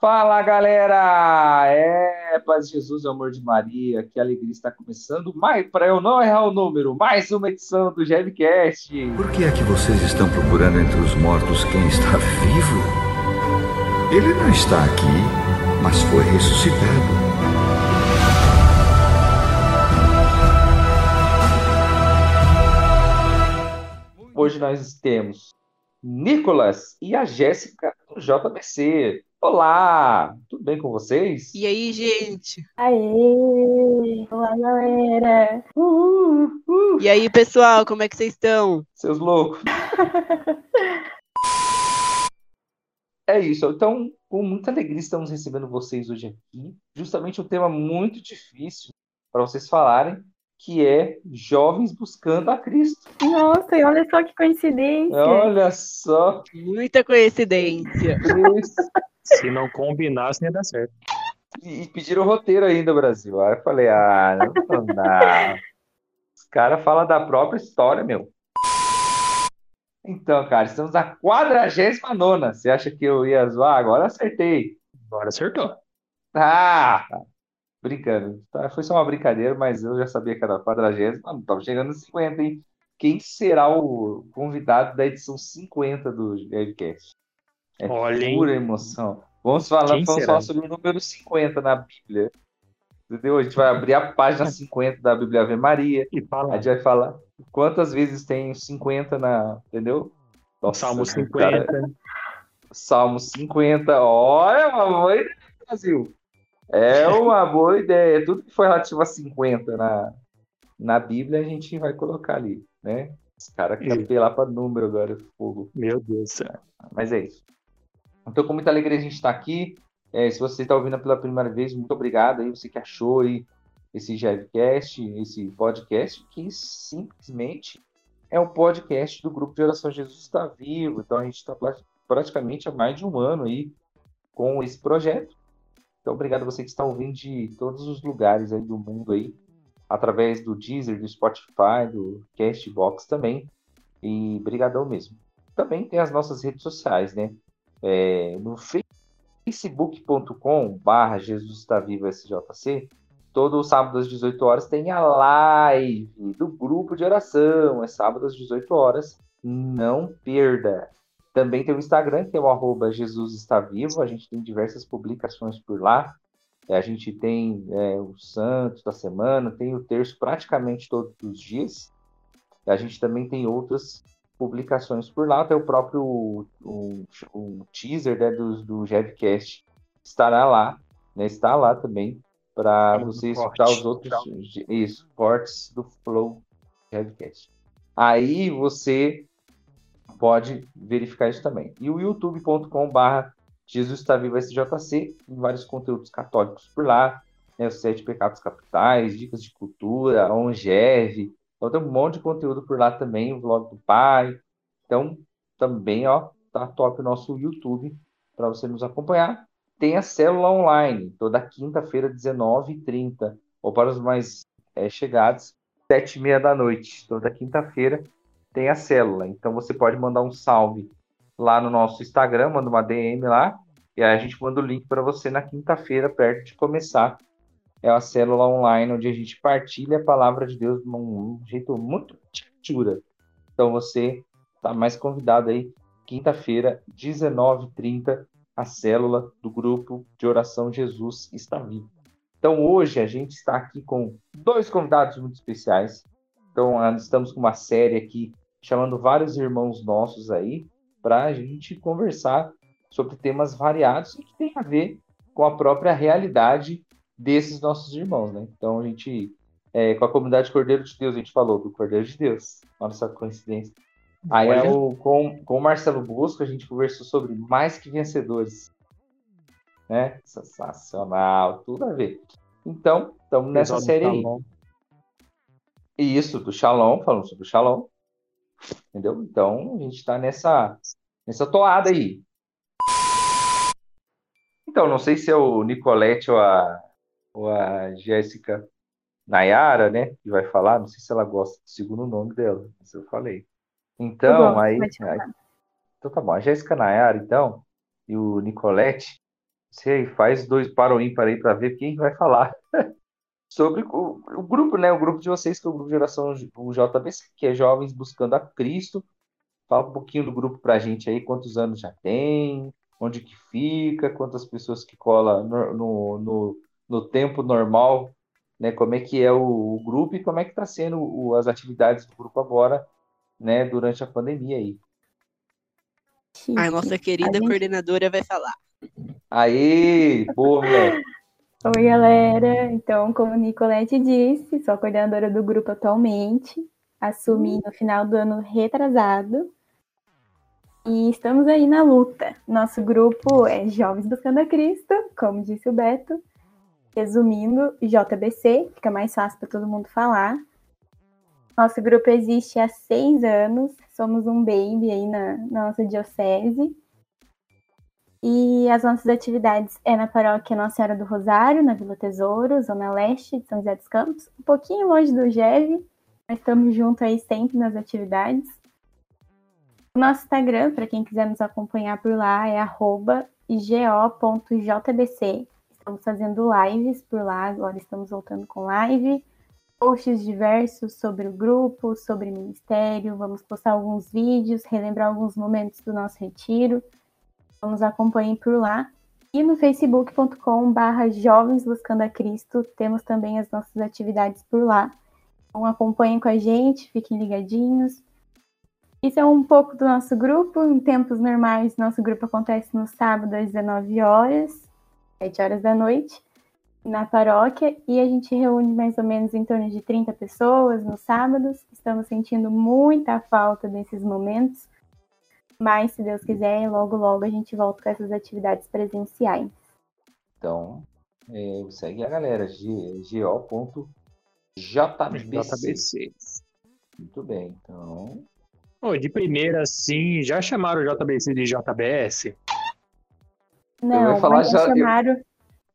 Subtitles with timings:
[0.00, 1.66] Fala galera!
[1.66, 6.22] É, paz de Jesus, amor de Maria, que alegria está começando, mais para eu não
[6.22, 8.90] errar o número, mais uma edição do Gemcast.
[9.14, 12.80] Por que é que vocês estão procurando entre os mortos quem está vivo?
[14.10, 16.80] Ele não está aqui, mas foi ressuscitado.
[24.34, 25.50] Hoje nós temos
[26.02, 29.22] Nicolas e a Jéssica do JBC.
[29.42, 31.54] Olá, tudo bem com vocês?
[31.54, 32.62] E aí, gente?
[32.76, 32.94] Aê!
[34.30, 35.64] Olá, galera!
[35.74, 37.00] Uhul, uhul.
[37.00, 38.84] E aí, pessoal, como é que vocês estão?
[38.94, 39.62] Seus loucos.
[43.26, 43.64] É isso.
[43.70, 46.76] Então, com muita alegria estamos recebendo vocês hoje aqui.
[46.94, 48.90] Justamente um tema muito difícil
[49.32, 50.22] para vocês falarem,
[50.58, 53.08] que é jovens buscando a Cristo.
[53.22, 55.16] Nossa, e olha só que coincidência!
[55.16, 56.42] Olha só.
[56.52, 58.18] Muita coincidência.
[58.58, 58.74] Isso.
[59.34, 60.92] Se não combinasse, ia dar certo.
[61.62, 63.40] E e pediram o roteiro ainda, Brasil.
[63.40, 65.56] Aí eu falei, ah, não dá.
[66.36, 68.30] Os caras falam da própria história, meu.
[70.04, 73.76] Então, cara, estamos na 49 Você acha que eu ia zoar?
[73.78, 74.76] Agora acertei.
[75.06, 75.76] Agora acertou.
[76.34, 77.06] Ah!
[77.82, 78.42] Brincando.
[78.50, 81.20] Tá, Foi só uma brincadeira, mas eu já sabia que era a 40.
[81.22, 82.64] Mano, tava chegando nos 50, hein?
[82.98, 87.14] Quem será o convidado da edição 50 do Nerdcast?
[87.80, 89.22] É pura emoção.
[89.42, 90.26] Vamos falar, Quem vamos será?
[90.26, 92.30] falar sobre o número 50 na Bíblia.
[93.10, 93.38] Entendeu?
[93.38, 96.06] A gente vai abrir a página 50 da Bíblia Ave Maria.
[96.12, 96.54] E A fala.
[96.56, 97.18] gente vai falar
[97.50, 99.60] quantas vezes tem 50 na.
[99.68, 100.12] Entendeu?
[100.62, 101.90] Nossa, Salmo cara, 50.
[102.72, 104.00] Salmo 50.
[104.00, 105.36] Olha, uma boa ideia,
[105.66, 106.14] Brasil.
[106.72, 108.24] É uma boa ideia.
[108.24, 110.12] Tudo que for relativo a 50 na,
[110.78, 113.12] na Bíblia, a gente vai colocar ali, né?
[113.36, 115.70] Os caras querem apelar para número agora, fogo.
[115.74, 116.58] Meu Deus do céu.
[116.92, 117.42] Mas é isso.
[118.26, 119.76] Então, com muita alegria a gente está aqui.
[120.12, 123.46] É, se você está ouvindo pela primeira vez, muito obrigado aí, você que achou aí
[123.92, 127.80] esse Jevcast, esse podcast, que simplesmente
[128.30, 131.00] é um podcast do Grupo de Oração Jesus está Vivo.
[131.00, 131.56] Então, a gente está
[132.06, 133.72] praticamente há mais de um ano aí
[134.32, 135.36] com esse projeto.
[136.00, 139.34] Então, obrigado a você que está ouvindo de todos os lugares aí do mundo aí,
[139.88, 143.48] através do Deezer, do Spotify, do Castbox também.
[144.02, 145.16] E brigadão mesmo.
[145.54, 147.34] Também tem as nossas redes sociais, né?
[147.82, 152.88] É, no facebook.com barra Jesus está vivo SJC,
[153.32, 158.36] todo sábado às 18 horas tem a live do grupo de oração, é sábado às
[158.36, 160.88] 18 horas, não perda.
[161.32, 164.84] Também tem o Instagram, que é o arroba Jesus está vivo, a gente tem diversas
[164.84, 166.14] publicações por lá,
[166.68, 171.40] É, a gente tem é, o Santos da semana, tem o terço praticamente todos os
[171.40, 171.92] dias,
[172.64, 174.04] a gente também tem outras
[174.40, 176.02] publicações por lá, até o próprio
[176.62, 179.62] o, o teaser né, do, do Jevcast
[180.02, 180.80] estará lá,
[181.14, 182.18] né, está lá também,
[182.54, 183.60] para um você corte.
[183.60, 184.14] escutar os outros
[184.66, 186.42] isso, cortes do Flow
[186.90, 187.50] Jevcast.
[187.94, 189.26] Aí você
[190.18, 191.74] pode verificar isso também.
[191.78, 193.34] E o youtube.com barra
[193.66, 197.22] Jesus está vivo SJC, tem vários conteúdos católicos por lá,
[197.58, 202.62] né, os sete pecados capitais, dicas de cultura, Ongeve, então tem um monte de conteúdo
[202.62, 204.34] por lá também, o vlog do pai.
[204.86, 205.18] Então,
[205.58, 207.94] também, ó, tá top o nosso YouTube
[208.34, 209.46] para você nos acompanhar.
[209.78, 215.54] Tem a célula online, toda quinta-feira, 19h30, ou para os mais eh, chegados,
[215.90, 217.06] 7h30 da noite.
[217.06, 218.02] Toda quinta-feira
[218.54, 219.28] tem a célula.
[219.28, 220.90] Então você pode mandar um salve
[221.38, 223.58] lá no nosso Instagram, manda uma DM lá,
[223.94, 227.18] e aí a gente manda o link para você na quinta-feira, perto de começar
[227.82, 231.76] é uma célula online onde a gente partilha a palavra de Deus de um, jeito
[231.76, 232.18] muito
[232.60, 233.00] tchura.
[233.52, 234.22] Então você
[234.56, 235.72] está mais convidado aí,
[236.06, 238.26] quinta-feira, 19h30,
[238.56, 241.90] a célula do grupo de oração Jesus está vivo.
[242.38, 246.04] Então hoje a gente está aqui com dois convidados muito especiais.
[246.52, 248.32] Então ah, estamos com uma série aqui
[248.62, 250.66] chamando vários irmãos nossos aí
[251.02, 252.52] para a gente conversar
[252.90, 254.98] sobre temas variados e que tem a ver
[255.32, 256.84] com a própria realidade
[257.20, 258.46] desses nossos irmãos, né?
[258.56, 259.30] Então a gente,
[259.74, 262.62] é, com a comunidade Cordeiro de Deus, a gente falou do Cordeiro de Deus.
[262.80, 263.74] Olha só que coincidência.
[264.30, 268.70] Aí é o, com, com o Marcelo Bosco a gente conversou sobre mais que vencedores.
[269.88, 270.18] Né?
[270.24, 272.22] Sensacional, tudo a ver.
[272.64, 274.22] Então, estamos nessa série aí.
[275.98, 277.84] E isso, do Shalom, falando sobre o Shalom.
[278.88, 279.22] Entendeu?
[279.22, 280.78] Então, a gente está nessa,
[281.26, 282.22] nessa toada aí.
[284.66, 286.80] Então, não sei se é o Nicolette ou a,
[287.32, 288.66] ou a Jéssica
[289.26, 290.14] Nayara, né?
[290.22, 290.80] Que vai falar.
[290.80, 293.46] Não sei se ela gosta do segundo nome dela, mas eu falei.
[293.98, 295.22] Então, gosto, aí, aí-
[295.98, 296.32] Então tá bom.
[296.32, 297.64] A Jéssica Nayara, então,
[298.08, 299.20] e o Nicolette,
[299.70, 302.54] Você faz dois para o ímpar aí para ver quem vai falar
[303.48, 304.92] sobre o, o grupo, né?
[304.92, 308.34] O grupo de vocês, que é o grupo Geração o JBC, que é Jovens Buscando
[308.34, 309.04] a Cristo.
[309.68, 314.10] Fala um pouquinho do grupo pra gente aí, quantos anos já tem, onde que fica,
[314.10, 316.56] quantas pessoas que cola no, no, no,
[316.90, 318.10] no tempo normal,
[318.58, 318.72] né?
[318.72, 319.40] Como é que é o,
[319.76, 322.84] o grupo e como é que está sendo o, as atividades do grupo agora,
[323.38, 323.64] né?
[323.64, 324.76] Durante a pandemia aí.
[326.56, 328.54] A nossa querida A gente- coordenadora vai falar.
[329.30, 330.64] Aí, boa.
[331.76, 332.72] Oi, galera.
[332.72, 336.60] Então, como Nicolette disse, sou a coordenadora do grupo atualmente.
[337.00, 339.52] Assumi no final do ano retrasado.
[340.86, 342.34] E estamos aí na luta.
[342.48, 346.22] Nosso grupo é Jovens Buscando a Cristo, como disse o Beto.
[346.94, 350.38] Resumindo, JBC, fica mais fácil para todo mundo falar.
[351.56, 356.74] Nosso grupo existe há seis anos, somos um baby aí na, na nossa diocese.
[358.22, 362.92] E as nossas atividades é na paróquia Nossa Senhora do Rosário, na Vila Tesouro, Zona
[362.92, 365.82] Leste de São José dos Campos, um pouquinho longe do GEV,
[366.28, 368.48] mas estamos juntos aí sempre nas atividades.
[369.96, 372.60] Nosso Instagram, para quem quiser nos acompanhar por lá, é
[373.48, 375.48] go.jbc.
[375.80, 379.24] Estamos fazendo lives por lá, agora estamos voltando com live,
[379.78, 385.92] posts diversos sobre o grupo, sobre ministério, vamos postar alguns vídeos, relembrar alguns momentos do
[385.92, 386.82] nosso retiro.
[387.56, 388.90] Então, nos acompanhem por lá.
[389.32, 394.92] E no facebook.com barra Jovens Buscando a Cristo, temos também as nossas atividades por lá.
[395.48, 398.02] Então acompanhem com a gente, fiquem ligadinhos.
[399.02, 400.62] Isso é um pouco do nosso grupo.
[400.62, 404.69] Em tempos normais, nosso grupo acontece no sábado às 19 horas,
[405.22, 406.18] 7 horas da noite,
[406.82, 411.00] na paróquia, e a gente reúne mais ou menos em torno de 30 pessoas nos
[411.02, 411.62] sábados.
[411.70, 414.66] Estamos sentindo muita falta desses momentos.
[415.58, 419.50] Mas, se Deus quiser, logo, logo a gente volta com essas atividades presenciais.
[420.38, 420.82] Então,
[421.30, 424.00] é, segue a galera, g- go.jbc.
[425.28, 426.12] JBC.
[426.98, 428.24] Muito bem, então.
[428.80, 432.34] Ô, de primeira, sim, já chamaram o JBC de JBS?
[433.82, 435.16] Não, falar mas já já- eu- chamaram.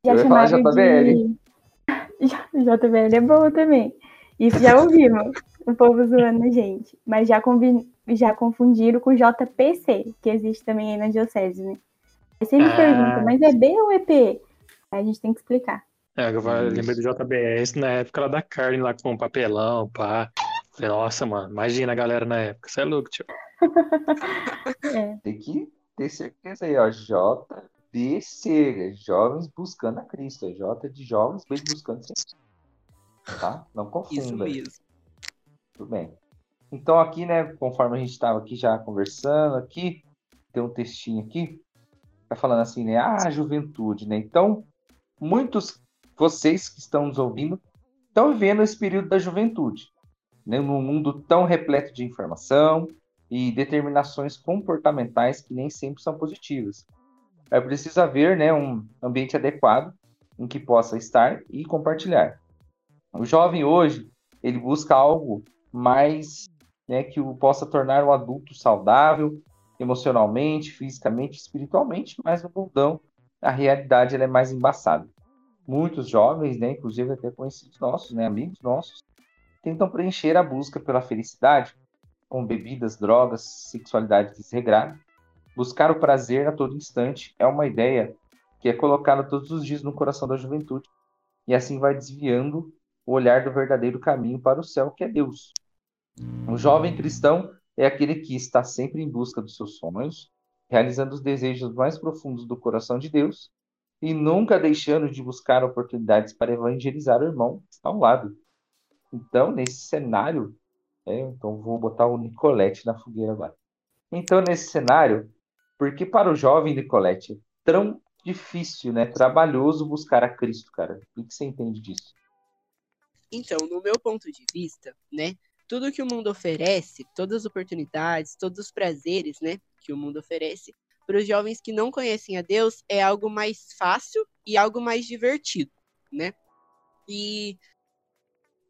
[0.05, 1.13] Já eu ia falar chamaram JBL.
[1.13, 2.63] de.
[2.63, 3.95] JBL é bom também.
[4.39, 5.31] Isso já ouvimos.
[5.67, 6.95] o povo zoando a gente.
[7.05, 11.73] Mas já, convi- já confundiram com JPC, que existe também aí na Diocese, né?
[12.39, 12.75] Aí sempre Ah.
[12.75, 14.39] pergunta, mas é B ou é P?
[14.91, 15.81] Aí a gente tem que explicar.
[16.15, 20.29] É, eu lembrei do JBS na época lá da carne, lá com papelão, pá.
[20.71, 22.69] Falei, Nossa, mano, imagina a galera na época.
[22.69, 23.25] Você é louco, tio.
[25.23, 25.67] Tem que
[25.97, 26.89] ter certeza aí, ó.
[27.95, 30.45] JBC, Jovens Buscando a Cristo.
[30.45, 32.38] É J de Jovens, B de Buscando sempre.
[33.39, 33.65] Tá?
[33.74, 34.21] Não confunda.
[34.21, 34.74] Isso mesmo.
[35.74, 36.13] Tudo bem.
[36.71, 40.03] Então aqui, né, conforme a gente estava aqui já conversando aqui,
[40.51, 41.62] tem um textinho aqui,
[42.27, 44.18] tá falando assim, né, ah, juventude, né?
[44.18, 44.65] Então,
[45.19, 45.81] muitos
[46.18, 47.62] vocês que estão nos ouvindo
[48.07, 49.89] estão vivendo esse período da juventude,
[50.45, 52.88] né, num mundo tão repleto de informação
[53.30, 56.86] e determinações comportamentais que nem sempre são positivas.
[57.51, 59.94] É preciso haver, né, um ambiente adequado
[60.38, 62.39] em que possa estar e compartilhar.
[63.13, 64.09] O jovem hoje,
[64.44, 66.45] ele busca algo mais
[66.88, 69.42] né, que o possa tornar um adulto saudável
[69.80, 73.00] emocionalmente, fisicamente, espiritualmente, mas no mundão
[73.42, 75.07] a realidade é mais embaçada.
[75.68, 79.03] Muitos jovens, né, inclusive até conhecidos nossos, né, amigos nossos,
[79.63, 81.75] tentam preencher a busca pela felicidade
[82.29, 85.00] com bebidas, drogas, sexualidade desregrada.
[85.55, 88.15] Buscar o prazer a todo instante é uma ideia
[88.59, 90.89] que é colocada todos os dias no coração da juventude
[91.47, 92.74] e assim vai desviando
[93.05, 95.53] o olhar do verdadeiro caminho para o céu, que é Deus.
[96.47, 100.31] O jovem cristão é aquele que está sempre em busca dos seus sonhos,
[100.69, 103.51] realizando os desejos mais profundos do coração de Deus
[104.01, 108.35] e nunca deixando de buscar oportunidades para evangelizar o irmão que está ao lado.
[109.13, 110.55] Então, nesse cenário,
[111.05, 113.53] é, então vou botar o Nicolete na fogueira agora.
[114.12, 115.31] Então, nesse cenário,
[115.77, 121.00] porque para o jovem Nicolete é tão difícil, né, trabalhoso buscar a Cristo, cara?
[121.15, 122.13] O que você entende disso?
[123.32, 125.36] Então, no meu ponto de vista, né,
[125.67, 130.20] tudo que o mundo oferece, todas as oportunidades, todos os prazeres, né, que o mundo
[130.20, 130.74] oferece,
[131.05, 135.05] para os jovens que não conhecem a Deus, é algo mais fácil e algo mais
[135.05, 135.72] divertido,
[136.12, 136.34] né?
[137.08, 137.58] E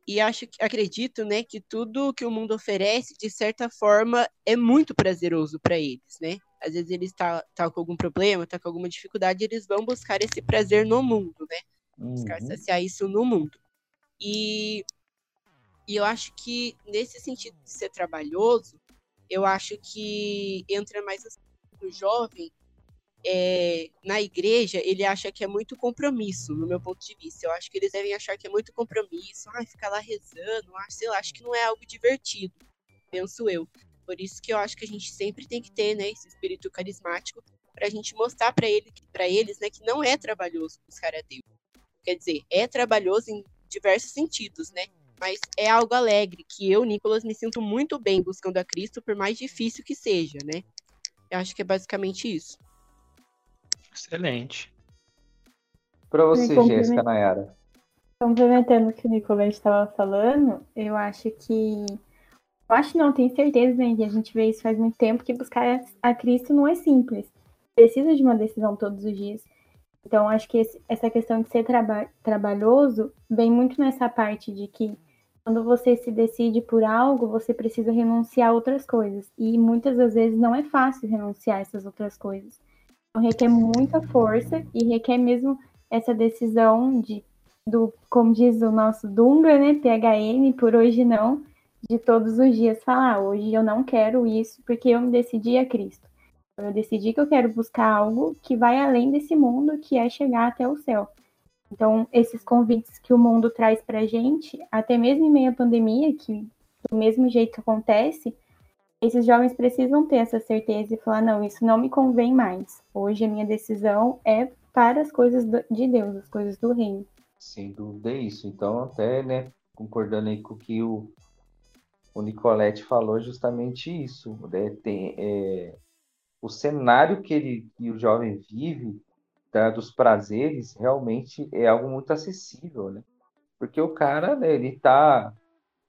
[0.08, 4.94] e acho acredito, né, que tudo que o mundo oferece, de certa forma, é muito
[4.94, 6.38] prazeroso para eles, né?
[6.66, 10.22] Às vezes eles tá, tá com algum problema, tá com alguma dificuldade, eles vão buscar
[10.22, 11.58] esse prazer no mundo, né?
[11.98, 12.48] buscar Uhum.
[12.48, 13.60] saciar isso no mundo.
[14.20, 14.86] E,
[15.88, 18.80] e eu acho que nesse sentido de ser trabalhoso,
[19.30, 21.40] eu acho que entra mais assim,
[21.82, 22.52] no jovem
[23.28, 27.48] é, na igreja, ele acha que é muito compromisso, no meu ponto de vista.
[27.48, 30.86] Eu acho que eles devem achar que é muito compromisso, ah, ficar lá rezando, ah,
[30.90, 32.54] sei lá, acho que não é algo divertido,
[33.10, 33.68] penso eu.
[34.06, 36.70] Por isso que eu acho que a gente sempre tem que ter, né, esse espírito
[36.70, 37.44] carismático
[37.74, 41.22] para a gente mostrar para ele, para eles, né, que não é trabalhoso buscar a
[41.28, 41.44] Deus.
[42.04, 44.86] Quer dizer, é trabalhoso em diversos sentidos, né?
[45.20, 49.16] Mas é algo alegre, que eu, Nicolas, me sinto muito bem buscando a Cristo, por
[49.16, 50.64] mais difícil que seja, né?
[51.32, 52.58] Eu acho que é basicamente isso.
[53.94, 54.72] Excelente.
[56.10, 57.58] Para você, Jéssica Nayara.
[58.22, 61.86] Complementando o que o Nicolás estava falando, eu acho que.
[62.68, 63.96] Eu acho não, tenho certeza, né?
[63.96, 67.32] Que a gente vê isso faz muito tempo, que buscar a Cristo não é simples.
[67.76, 69.44] Precisa de uma decisão todos os dias.
[70.06, 74.68] Então, acho que esse, essa questão de ser traba trabalhoso vem muito nessa parte de
[74.68, 74.98] que
[75.44, 79.32] quando você se decide por algo, você precisa renunciar a outras coisas.
[79.38, 82.60] E muitas das vezes não é fácil renunciar a essas outras coisas.
[83.10, 85.58] Então, requer muita força e requer mesmo
[85.90, 87.24] essa decisão de,
[87.68, 91.44] do, como diz o nosso Dunga, né, PHN, por hoje não,
[91.90, 95.58] de todos os dias falar, ah, hoje eu não quero isso porque eu me decidi
[95.58, 96.08] a Cristo.
[96.58, 100.48] Eu decidi que eu quero buscar algo que vai além desse mundo, que é chegar
[100.48, 101.08] até o céu.
[101.72, 106.16] Então, esses convites que o mundo traz para gente, até mesmo em meio à pandemia,
[106.16, 106.48] que
[106.90, 108.34] do mesmo jeito acontece,
[109.02, 112.82] esses jovens precisam ter essa certeza e falar: não, isso não me convém mais.
[112.94, 117.06] Hoje a minha decisão é para as coisas de Deus, as coisas do reino.
[117.38, 118.48] Sem dúvida é isso.
[118.48, 121.12] Então, até, né, concordando aí com o que o,
[122.16, 124.40] o Nicolette falou, justamente isso.
[124.50, 125.76] Né, tem, é,
[126.42, 129.02] o cenário que, ele, que o jovem vive,
[129.52, 133.04] tá, dos prazeres, realmente é algo muito acessível, né?
[133.60, 135.34] Porque o cara, né, ele tá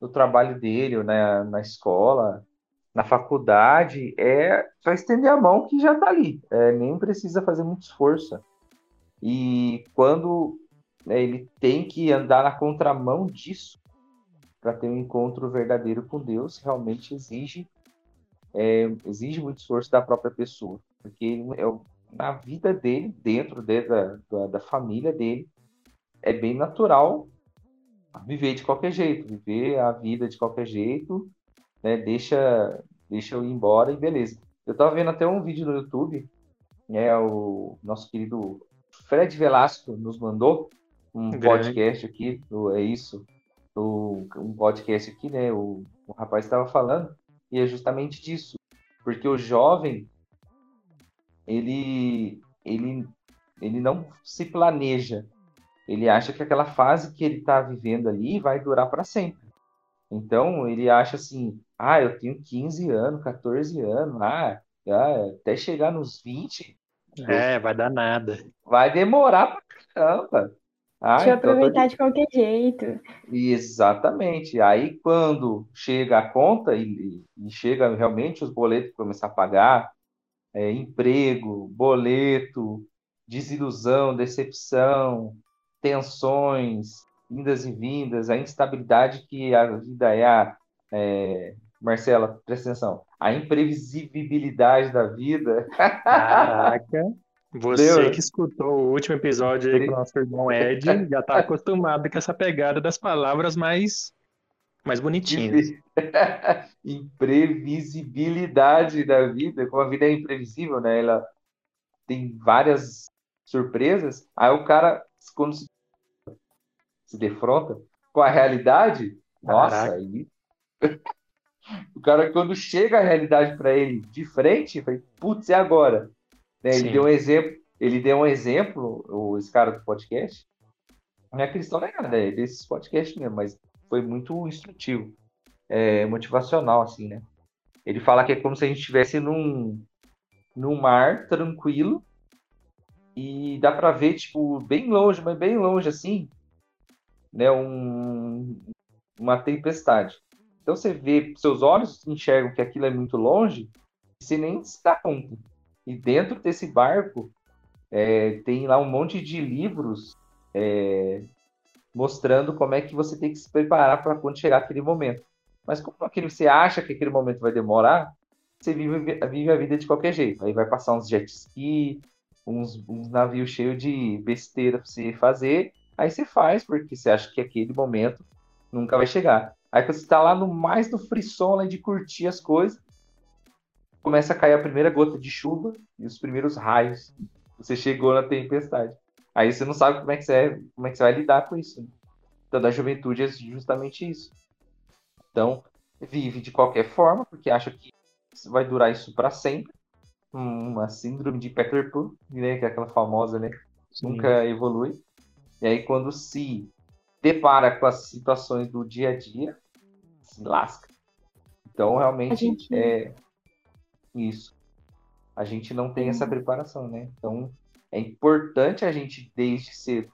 [0.00, 2.44] no trabalho dele, na, na escola,
[2.92, 7.62] na faculdade, é só estender a mão que já está ali, é, nem precisa fazer
[7.62, 8.42] muito esforço.
[9.22, 10.58] E quando
[11.04, 13.78] né, ele tem que andar na contramão disso
[14.66, 17.68] para ter um encontro verdadeiro com Deus, realmente exige
[18.52, 21.62] é, exige muito esforço da própria pessoa, porque é,
[22.12, 25.48] na vida dele, dentro de, da, da, da família dele,
[26.20, 27.28] é bem natural
[28.26, 31.30] viver de qualquer jeito, viver a vida de qualquer jeito,
[31.80, 31.96] né?
[31.98, 34.40] Deixa, deixa eu ir embora e beleza.
[34.66, 36.28] Eu tava vendo até um vídeo no YouTube,
[36.88, 37.16] né?
[37.16, 40.70] O nosso querido Fred Velasco nos mandou
[41.14, 41.46] um Grande.
[41.46, 43.24] podcast aqui, do, é isso,
[43.76, 45.52] do, um podcast aqui, né?
[45.52, 47.14] O, o rapaz estava falando
[47.52, 48.56] e é justamente disso,
[49.04, 50.08] porque o jovem
[51.46, 53.06] ele ele
[53.60, 55.26] ele não se planeja,
[55.86, 59.46] ele acha que aquela fase que ele está vivendo ali vai durar para sempre.
[60.10, 65.90] Então, ele acha assim: ah, eu tenho 15 anos, 14 anos, ah, ah até chegar
[65.90, 66.78] nos 20.
[67.26, 68.38] É, vai dar nada.
[68.64, 69.64] Vai demorar pra
[69.94, 70.54] caramba.
[71.00, 71.88] Ah, Deixa eu então aproveitar tô...
[71.88, 73.00] de qualquer jeito.
[73.30, 74.60] Exatamente.
[74.60, 79.90] Aí, quando chega a conta e, e chega realmente os boletos começar a pagar,
[80.54, 82.82] é, emprego, boleto,
[83.28, 85.34] desilusão, decepção,
[85.82, 86.94] tensões,
[87.30, 90.56] indas e vindas, a instabilidade que a vida é, a,
[90.92, 95.66] é Marcela, presta atenção, a imprevisibilidade da vida.
[95.76, 97.12] Caraca,
[97.58, 98.14] você Deus.
[98.14, 102.18] que escutou o último episódio aí com o nosso irmão Ed, já está acostumado com
[102.18, 104.12] essa pegada das palavras mais,
[104.84, 105.72] mais bonitinhas.
[106.84, 111.00] Imprevisibilidade da vida, como a vida é imprevisível, né?
[111.00, 111.26] Ela
[112.06, 113.06] tem várias
[113.44, 115.02] surpresas, aí o cara,
[115.34, 115.66] quando se
[117.06, 117.80] se defronta
[118.12, 120.26] com a realidade, nossa, aí.
[121.94, 126.10] o cara, quando chega a realidade para ele de frente, vai, putz, e agora?
[126.66, 126.74] Né?
[126.74, 130.44] Ele deu um exemplo, ele deu um exemplo, o, esse cara do podcast.
[131.32, 133.56] Não é cristão nem nada, é desses podcasts mesmo, mas
[133.88, 135.14] foi muito instrutivo,
[135.68, 137.22] é, motivacional, assim, né?
[137.84, 139.80] Ele fala que é como se a gente estivesse num,
[140.56, 142.04] num mar tranquilo
[143.14, 146.28] e dá para ver, tipo, bem longe, mas bem longe, assim,
[147.32, 148.60] né, um,
[149.20, 150.16] uma tempestade.
[150.62, 153.70] Então você vê, seus olhos enxergam que aquilo é muito longe,
[154.20, 155.36] você nem se dá conta.
[155.86, 157.30] E dentro desse barco
[157.90, 160.16] é, tem lá um monte de livros
[160.52, 161.22] é,
[161.94, 165.22] mostrando como é que você tem que se preparar para quando chegar aquele momento.
[165.66, 168.12] Mas como aquele, você acha que aquele momento vai demorar,
[168.58, 170.44] você vive, vive a vida de qualquer jeito.
[170.44, 172.00] Aí vai passar uns jet ski,
[172.46, 177.30] uns, uns navios cheios de besteira para você fazer, Aí você faz, porque você acha
[177.30, 178.22] que aquele momento
[178.70, 179.54] nunca vai chegar.
[179.72, 182.78] Aí você está lá no mais do frisson de curtir as coisas,
[184.06, 187.12] começa a cair a primeira gota de chuva e os primeiros raios.
[187.58, 188.94] Você chegou na tempestade.
[189.34, 191.56] Aí você não sabe como é que você, como é que você vai lidar com
[191.56, 191.82] isso.
[191.82, 191.88] Né?
[192.46, 194.30] Então, da juventude é justamente isso.
[195.32, 195.64] Então,
[196.00, 197.90] vive de qualquer forma, porque acha que
[198.48, 199.74] vai durar isso para sempre.
[200.32, 203.50] Uma síndrome de Peter Pan, né, que é aquela famosa, né?
[203.90, 204.10] Sim.
[204.10, 205.02] Nunca evolui.
[205.60, 206.70] E aí, quando se
[207.20, 209.58] depara com as situações do dia a dia,
[210.20, 210.86] se lasca.
[211.68, 212.72] Então, realmente, gente...
[212.72, 213.12] é
[214.20, 214.56] isso.
[215.34, 217.10] A gente não tem essa preparação, né?
[217.18, 217.50] Então,
[217.90, 220.12] é importante a gente, desde cedo,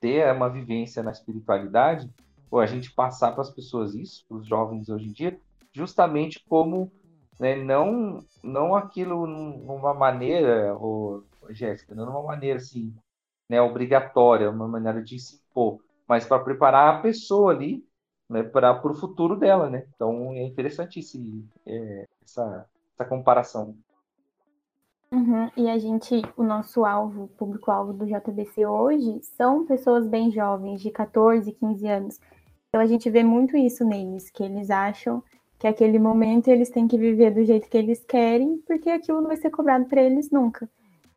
[0.00, 2.10] ter uma vivência na espiritualidade,
[2.50, 5.38] ou a gente passar para as pessoas isso, para os jovens hoje em dia,
[5.72, 6.90] justamente como
[7.38, 12.94] né, não não aquilo numa maneira, ou Jéssica, não numa maneira assim,
[13.48, 17.84] né, obrigatória, uma maneira de se impor, mas para preparar a pessoa ali
[18.28, 19.86] né, para o futuro dela, né?
[19.94, 22.66] Então é interessante esse, é, essa,
[22.98, 23.76] essa comparação.
[25.10, 25.50] Uhum.
[25.56, 30.90] E a gente, o nosso alvo, público-alvo do JBC hoje, são pessoas bem jovens, de
[30.90, 32.20] 14, 15 anos.
[32.68, 35.22] Então a gente vê muito isso neles, que eles acham
[35.58, 39.28] que aquele momento eles têm que viver do jeito que eles querem, porque aquilo não
[39.28, 40.68] vai ser cobrado para eles nunca.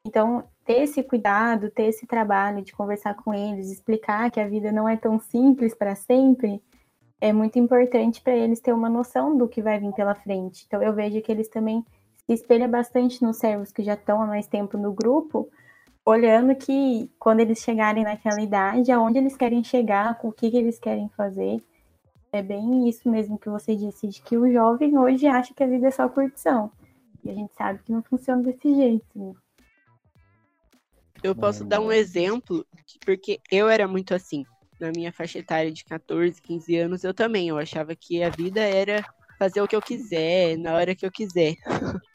[0.05, 4.71] Então, ter esse cuidado, ter esse trabalho de conversar com eles, explicar que a vida
[4.71, 6.61] não é tão simples para sempre,
[7.21, 10.65] é muito importante para eles ter uma noção do que vai vir pela frente.
[10.65, 11.85] Então, eu vejo que eles também
[12.25, 15.47] se espelham bastante nos servos que já estão há mais tempo no grupo,
[16.03, 20.57] olhando que quando eles chegarem naquela idade, aonde eles querem chegar, com o que, que
[20.57, 21.63] eles querem fazer.
[22.33, 25.67] É bem isso mesmo que você disse, de que o jovem hoje acha que a
[25.67, 26.71] vida é só curtição.
[27.23, 29.05] E a gente sabe que não funciona desse jeito.
[29.13, 29.33] Né?
[31.21, 32.65] Eu posso dar um exemplo,
[33.05, 34.43] porque eu era muito assim.
[34.81, 37.49] Na minha faixa etária de 14, 15 anos, eu também.
[37.49, 39.05] Eu achava que a vida era
[39.37, 41.55] fazer o que eu quiser, na hora que eu quiser.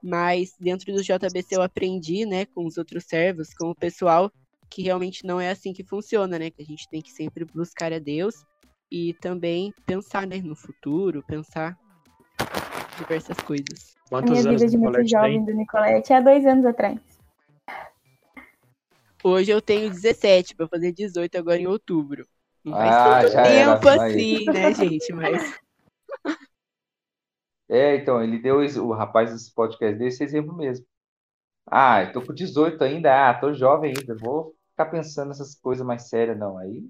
[0.00, 4.30] Mas dentro do JBC eu aprendi, né, com os outros servos, com o pessoal,
[4.70, 6.50] que realmente não é assim que funciona, né?
[6.50, 8.44] Que a gente tem que sempre buscar a Deus
[8.92, 11.76] e também pensar, né, no futuro, pensar
[12.96, 13.96] diversas coisas.
[14.08, 17.13] Quantos a minha vida de muito jovem do Nicolete é há dois anos atrás.
[19.26, 22.28] Hoje eu tenho 17, para fazer 18 agora em outubro.
[22.62, 25.12] Não faz ah, tanto tempo era, assim, né, gente?
[25.14, 25.58] Mas.
[27.66, 30.86] É, então, ele deu o rapaz desse podcast desse exemplo mesmo.
[31.66, 35.84] Ah, eu tô com 18 ainda, ah, tô jovem ainda, vou ficar pensando nessas coisas
[35.84, 36.58] mais sérias, não.
[36.58, 36.86] Aí,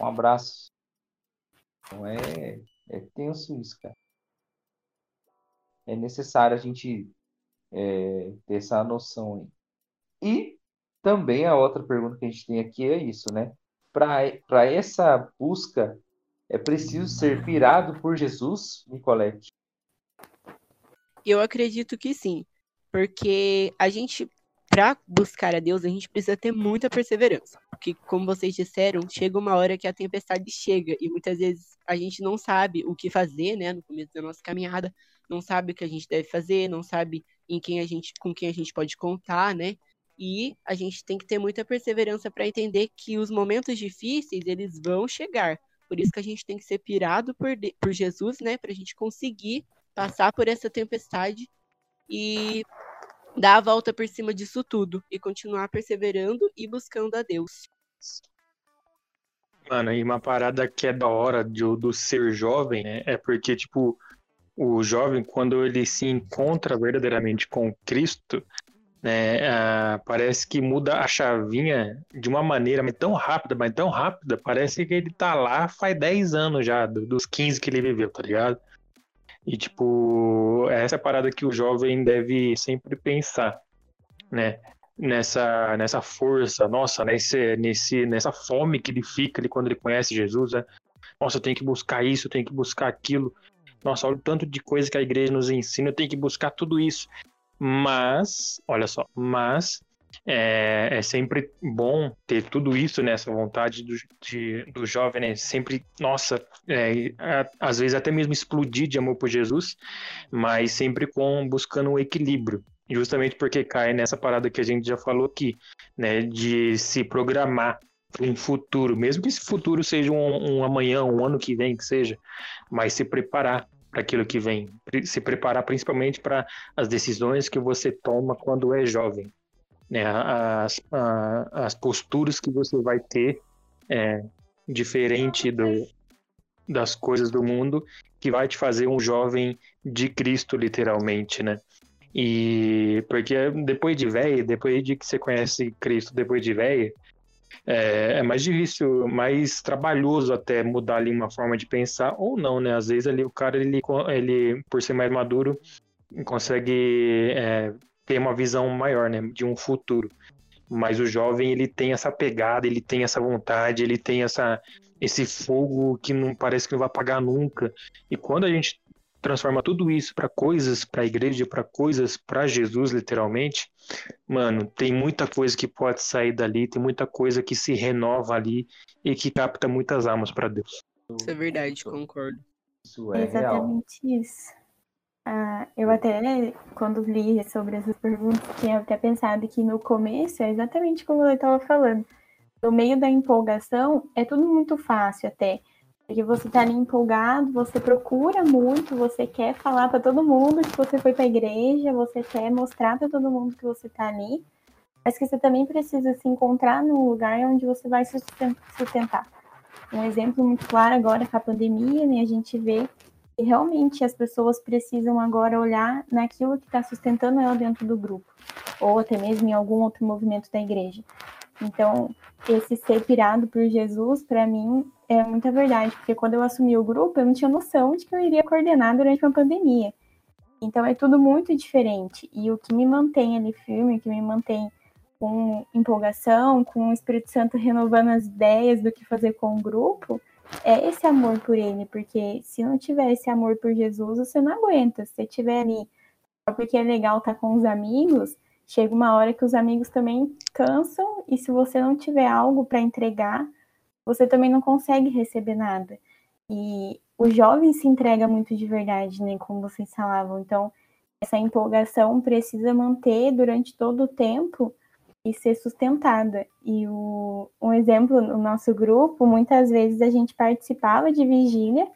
[0.00, 0.72] um abraço.
[1.92, 3.94] Não é, é tenso isso, cara.
[5.86, 7.10] É necessário a gente
[7.70, 9.46] é, ter essa noção
[10.22, 10.30] aí.
[10.30, 10.57] E
[11.02, 13.52] também a outra pergunta que a gente tem aqui é isso, né?
[13.92, 15.98] Para essa busca,
[16.48, 19.50] é preciso ser pirado por Jesus, Nicolete?
[21.24, 22.44] Eu acredito que sim,
[22.90, 24.30] porque a gente,
[24.68, 27.58] para buscar a Deus, a gente precisa ter muita perseverança.
[27.70, 31.94] Porque, como vocês disseram, chega uma hora que a tempestade chega e muitas vezes a
[31.94, 34.92] gente não sabe o que fazer, né, no começo da nossa caminhada,
[35.28, 38.34] não sabe o que a gente deve fazer, não sabe em quem a gente, com
[38.34, 39.76] quem a gente pode contar, né?
[40.18, 44.80] E a gente tem que ter muita perseverança para entender que os momentos difíceis, eles
[44.84, 45.58] vão chegar.
[45.88, 47.50] Por isso que a gente tem que ser pirado por,
[47.80, 48.58] por Jesus, né?
[48.58, 51.48] Para a gente conseguir passar por essa tempestade
[52.08, 52.62] e
[53.36, 57.68] dar a volta por cima disso tudo e continuar perseverando e buscando a Deus.
[59.70, 63.02] Mano, e uma parada que é da hora do, do ser jovem, né?
[63.06, 63.98] É porque, tipo,
[64.56, 68.44] o jovem, quando ele se encontra verdadeiramente com Cristo,
[69.02, 73.88] né, ah, parece que muda a chavinha de uma maneira mas tão rápida, mas tão
[73.88, 78.10] rápida, parece que ele tá lá faz 10 anos já, dos 15 que ele viveu,
[78.10, 78.58] tá ligado?
[79.46, 83.58] E, tipo, essa é a parada que o jovem deve sempre pensar,
[84.30, 84.58] né?
[84.98, 90.14] Nessa, nessa força, nossa, nesse, nesse, nessa fome que ele fica ali quando ele conhece
[90.14, 90.64] Jesus, né?
[91.20, 93.32] Nossa, eu tenho que buscar isso, eu tenho que buscar aquilo.
[93.82, 96.50] Nossa, olha o tanto de coisa que a igreja nos ensina, eu tenho que buscar
[96.50, 97.08] tudo isso.
[97.58, 99.80] Mas, olha só, mas
[100.26, 103.12] é, é, sempre bom ter tudo isso, né?
[103.12, 105.34] Essa vontade do, de, do jovem, né?
[105.34, 107.12] Sempre, nossa, é,
[107.58, 109.76] às vezes até mesmo explodir de amor por Jesus,
[110.30, 112.62] mas sempre com buscando um equilíbrio.
[112.90, 115.56] Justamente porque cai nessa parada que a gente já falou aqui,
[115.96, 116.22] né?
[116.22, 117.78] De se programar
[118.10, 121.76] para um futuro, mesmo que esse futuro seja um, um amanhã, um ano que vem,
[121.76, 122.16] que seja,
[122.70, 124.68] mas se preparar para aquilo que vem,
[125.04, 126.46] se preparar principalmente para
[126.76, 129.32] as decisões que você toma quando é jovem,
[129.90, 130.04] né?
[130.06, 130.80] As,
[131.52, 133.40] as posturas que você vai ter
[133.88, 134.22] é,
[134.66, 135.86] diferente do
[136.68, 137.82] das coisas do mundo
[138.20, 141.58] que vai te fazer um jovem de Cristo, literalmente, né?
[142.14, 146.92] E porque depois de velho, depois de que você conhece Cristo, depois de velho,
[147.66, 152.60] é, é, mais difícil, mais trabalhoso até mudar ali uma forma de pensar, ou não,
[152.60, 152.74] né?
[152.74, 155.58] Às vezes ali o cara, ele, ele por ser mais maduro,
[156.24, 157.74] consegue é,
[158.06, 159.20] ter uma visão maior, né?
[159.32, 160.10] De um futuro.
[160.70, 164.60] Mas o jovem, ele tem essa pegada, ele tem essa vontade, ele tem essa,
[165.00, 167.72] esse fogo que não parece que não vai apagar nunca.
[168.10, 168.78] E quando a gente
[169.28, 173.70] transforma tudo isso para coisas, para a igreja, para coisas, para Jesus, literalmente,
[174.26, 178.66] mano, tem muita coisa que pode sair dali, tem muita coisa que se renova ali
[179.04, 180.82] e que capta muitas almas para Deus.
[181.20, 182.38] Isso é verdade, concordo.
[182.82, 184.20] Isso é Exatamente real.
[184.20, 184.52] isso.
[185.26, 190.50] Ah, eu até, quando li sobre essas perguntas, tinha até pensado que no começo é
[190.50, 192.04] exatamente como eu estava falando.
[192.62, 195.60] No meio da empolgação, é tudo muito fácil até.
[196.08, 200.74] Porque você tá ali empolgado, você procura muito, você quer falar para todo mundo que
[200.74, 204.42] você foi para a igreja, você quer mostrar para todo mundo que você tá ali,
[205.04, 208.18] mas que você também precisa se encontrar no lugar onde você vai se
[208.78, 209.26] sustentar.
[209.92, 212.22] Um exemplo muito claro agora com a pandemia, né?
[212.22, 212.88] A gente vê
[213.36, 218.32] que realmente as pessoas precisam agora olhar naquilo que está sustentando ela dentro do grupo,
[218.80, 221.04] ou até mesmo em algum outro movimento da igreja.
[221.60, 222.14] Então,
[222.48, 226.84] esse ser pirado por Jesus, para mim, é muita verdade, porque quando eu assumi o
[226.84, 229.92] grupo, eu não tinha noção de que eu iria coordenar durante uma pandemia.
[230.60, 232.28] Então, é tudo muito diferente.
[232.32, 234.70] E o que me mantém ali firme, o que me mantém
[235.18, 240.20] com empolgação, com o Espírito Santo renovando as ideias do que fazer com o grupo,
[240.64, 244.52] é esse amor por ele, porque se não tiver esse amor por Jesus, você não
[244.52, 245.04] aguenta.
[245.06, 245.88] Se estiver ali
[246.48, 250.34] só porque é legal estar com os amigos, chega uma hora que os amigos também
[250.52, 253.46] cansam e se você não tiver algo para entregar,
[254.08, 255.98] você também não consegue receber nada.
[256.50, 260.40] E o jovem se entrega muito de verdade, né, como vocês falavam.
[260.40, 260.72] Então,
[261.20, 264.74] essa empolgação precisa manter durante todo o tempo
[265.24, 266.46] e ser sustentada.
[266.64, 271.86] E o, um exemplo no nosso grupo, muitas vezes a gente participava de vigília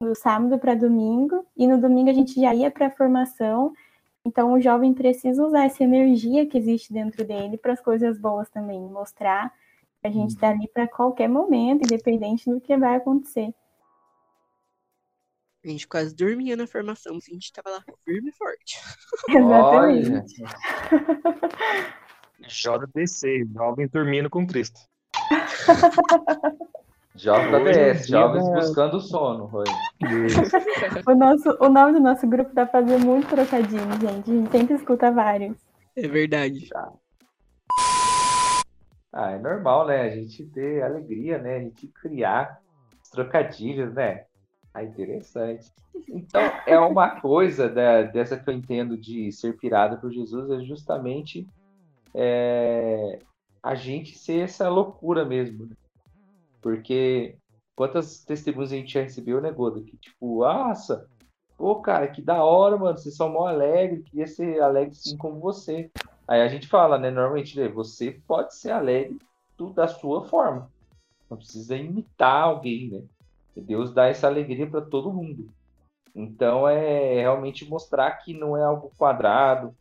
[0.00, 3.72] do sábado para domingo e no domingo a gente já ia para a formação
[4.26, 8.48] então, o jovem precisa usar essa energia que existe dentro dele para as coisas boas
[8.48, 9.52] também, mostrar
[10.04, 13.54] a gente está ali para qualquer momento, independente do que vai acontecer.
[15.64, 18.78] A gente quase dormia na formação, mas a gente estava lá firme e forte.
[19.30, 20.42] Exatamente.
[22.46, 24.78] JBC, jovens dormindo com Cristo.
[27.14, 29.64] JBS, Jovens Buscando o Sono, Roy.
[31.06, 34.30] o, nosso, o nome do nosso grupo dá pra fazer muito trocadinho, gente.
[34.30, 35.56] A gente sempre escuta vários.
[35.96, 36.68] É verdade.
[36.68, 36.92] Tá.
[39.16, 40.02] Ah, é normal, né?
[40.02, 41.58] A gente ter alegria, né?
[41.58, 42.60] A gente criar
[43.12, 44.24] trocadilhos, né?
[44.74, 45.72] Ah, interessante.
[46.08, 50.64] Então, é uma coisa da, dessa que eu entendo de ser pirado por Jesus, é
[50.64, 51.46] justamente
[52.12, 53.20] é,
[53.62, 55.66] a gente ser essa loucura mesmo.
[55.66, 55.76] Né?
[56.60, 57.36] Porque
[57.76, 59.80] quantas testemunhas a gente já recebeu, né, Goda?
[59.80, 61.08] Que tipo, nossa,
[61.56, 65.38] pô, cara, que da hora, mano, vocês são mó alegre, queria ser alegre assim como
[65.38, 65.88] você.
[66.26, 69.18] Aí a gente fala, né, normalmente, você pode ser alegre
[69.74, 70.70] da sua forma.
[71.30, 73.02] Não precisa imitar alguém, né?
[73.56, 75.48] Deus dá essa alegria para todo mundo.
[76.14, 79.74] Então é realmente mostrar que não é algo quadrado,